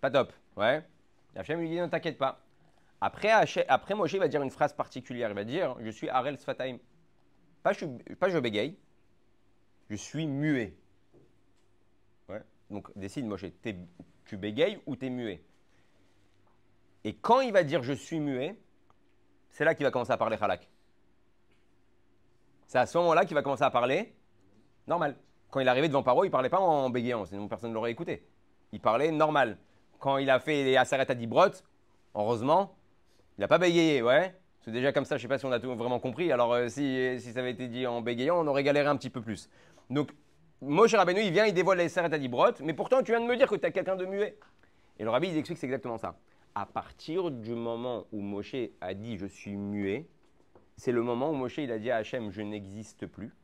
[0.00, 0.86] Pas top, ouais.
[1.34, 2.40] Hachem lui dit ne t'inquiète pas.
[3.00, 3.32] Après,
[3.66, 5.30] après Moshe, il va dire une phrase particulière.
[5.30, 6.78] Il va dire Je suis Arel Sfataim.
[7.64, 8.78] Pas je, bégaye,
[9.88, 10.76] je suis muet.
[12.28, 12.42] Ouais.
[12.70, 13.46] Donc décide, Moshe,
[14.24, 15.42] tu bégayes ou tu es muet?
[17.02, 18.56] Et quand il va dire je suis muet,
[19.48, 20.68] c'est là qu'il va commencer à parler halak.
[22.70, 24.14] C'est à ce moment-là qu'il va commencer à parler
[24.86, 25.16] normal.
[25.50, 27.74] Quand il est arrivé devant Paro, il ne parlait pas en bégayant, sinon personne ne
[27.74, 28.24] l'aurait écouté.
[28.70, 29.58] Il parlait normal.
[29.98, 31.50] Quand il a fait les Assaret à Dibrot,
[32.14, 32.76] heureusement,
[33.36, 34.36] il n'a pas bégayé, ouais.
[34.60, 36.30] C'est déjà comme ça, je ne sais pas si on a tout vraiment compris.
[36.30, 39.10] Alors, euh, si, si, ça avait été dit en bégayant, on aurait galéré un petit
[39.10, 39.50] peu plus.
[39.88, 40.12] Donc,
[40.62, 43.26] Moshe Rabbeinu, il vient, il dévoile les Assaret à Dibrot, mais pourtant, tu viens de
[43.26, 44.38] me dire que tu as quelqu'un de muet.
[45.00, 46.14] Et le rabbi, il explique que c'est exactement ça.
[46.54, 50.06] À partir du moment où Moshe a dit je suis muet,
[50.80, 53.34] c'est le moment où Moshe il a dit à Hachem Je n'existe plus.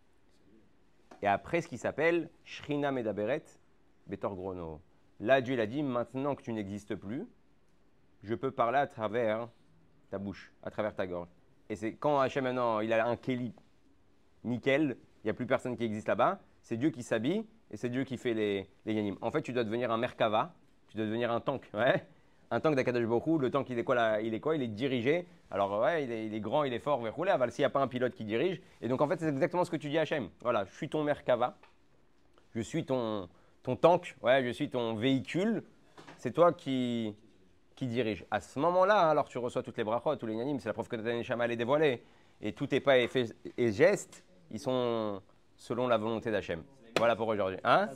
[1.20, 3.42] Et après, ce qui s'appelle Shrina Medaberet
[4.06, 4.80] Betor Grono.
[5.20, 7.26] Là, Dieu il a dit Maintenant que tu n'existes plus,
[8.22, 9.50] je peux parler à travers
[10.10, 11.28] ta bouche, à travers ta gorge.
[11.68, 13.52] Et c'est quand Hachem maintenant il a un Kéli
[14.44, 17.90] nickel, il n'y a plus personne qui existe là-bas, c'est Dieu qui s'habille et c'est
[17.90, 19.18] Dieu qui fait les, les yanim.
[19.20, 20.54] En fait, tu dois devenir un Merkava,
[20.88, 21.70] tu dois devenir un tank.
[22.50, 24.68] Un tank d'Akadash Boku, le tank il est quoi là Il est quoi Il est
[24.68, 25.26] dirigé.
[25.50, 27.30] Alors ouais, il est, grand, il est fort, verroulé.
[27.30, 28.60] Aval s'il n'y a pas un pilote qui dirige.
[28.80, 30.28] Et donc en fait, c'est exactement ce que tu dis à Hachem.
[30.42, 31.56] Voilà, je suis ton Merkava.
[32.54, 33.28] Je suis ton,
[33.62, 34.16] ton tank.
[34.22, 35.62] Ouais, je suis ton véhicule.
[36.18, 37.14] C'est toi qui,
[37.74, 38.24] qui dirige.
[38.30, 40.72] À ce moment-là, hein, alors tu reçois toutes les brachot, tous les yanim, c'est la
[40.72, 42.02] preuve que ta Neshama est dévoilée.
[42.40, 43.08] Et tout est pas et,
[43.56, 45.22] et gestes, ils sont
[45.56, 46.62] selon la volonté d'Hachem.
[46.98, 47.58] Voilà pour aujourd'hui.
[47.64, 47.88] Hein?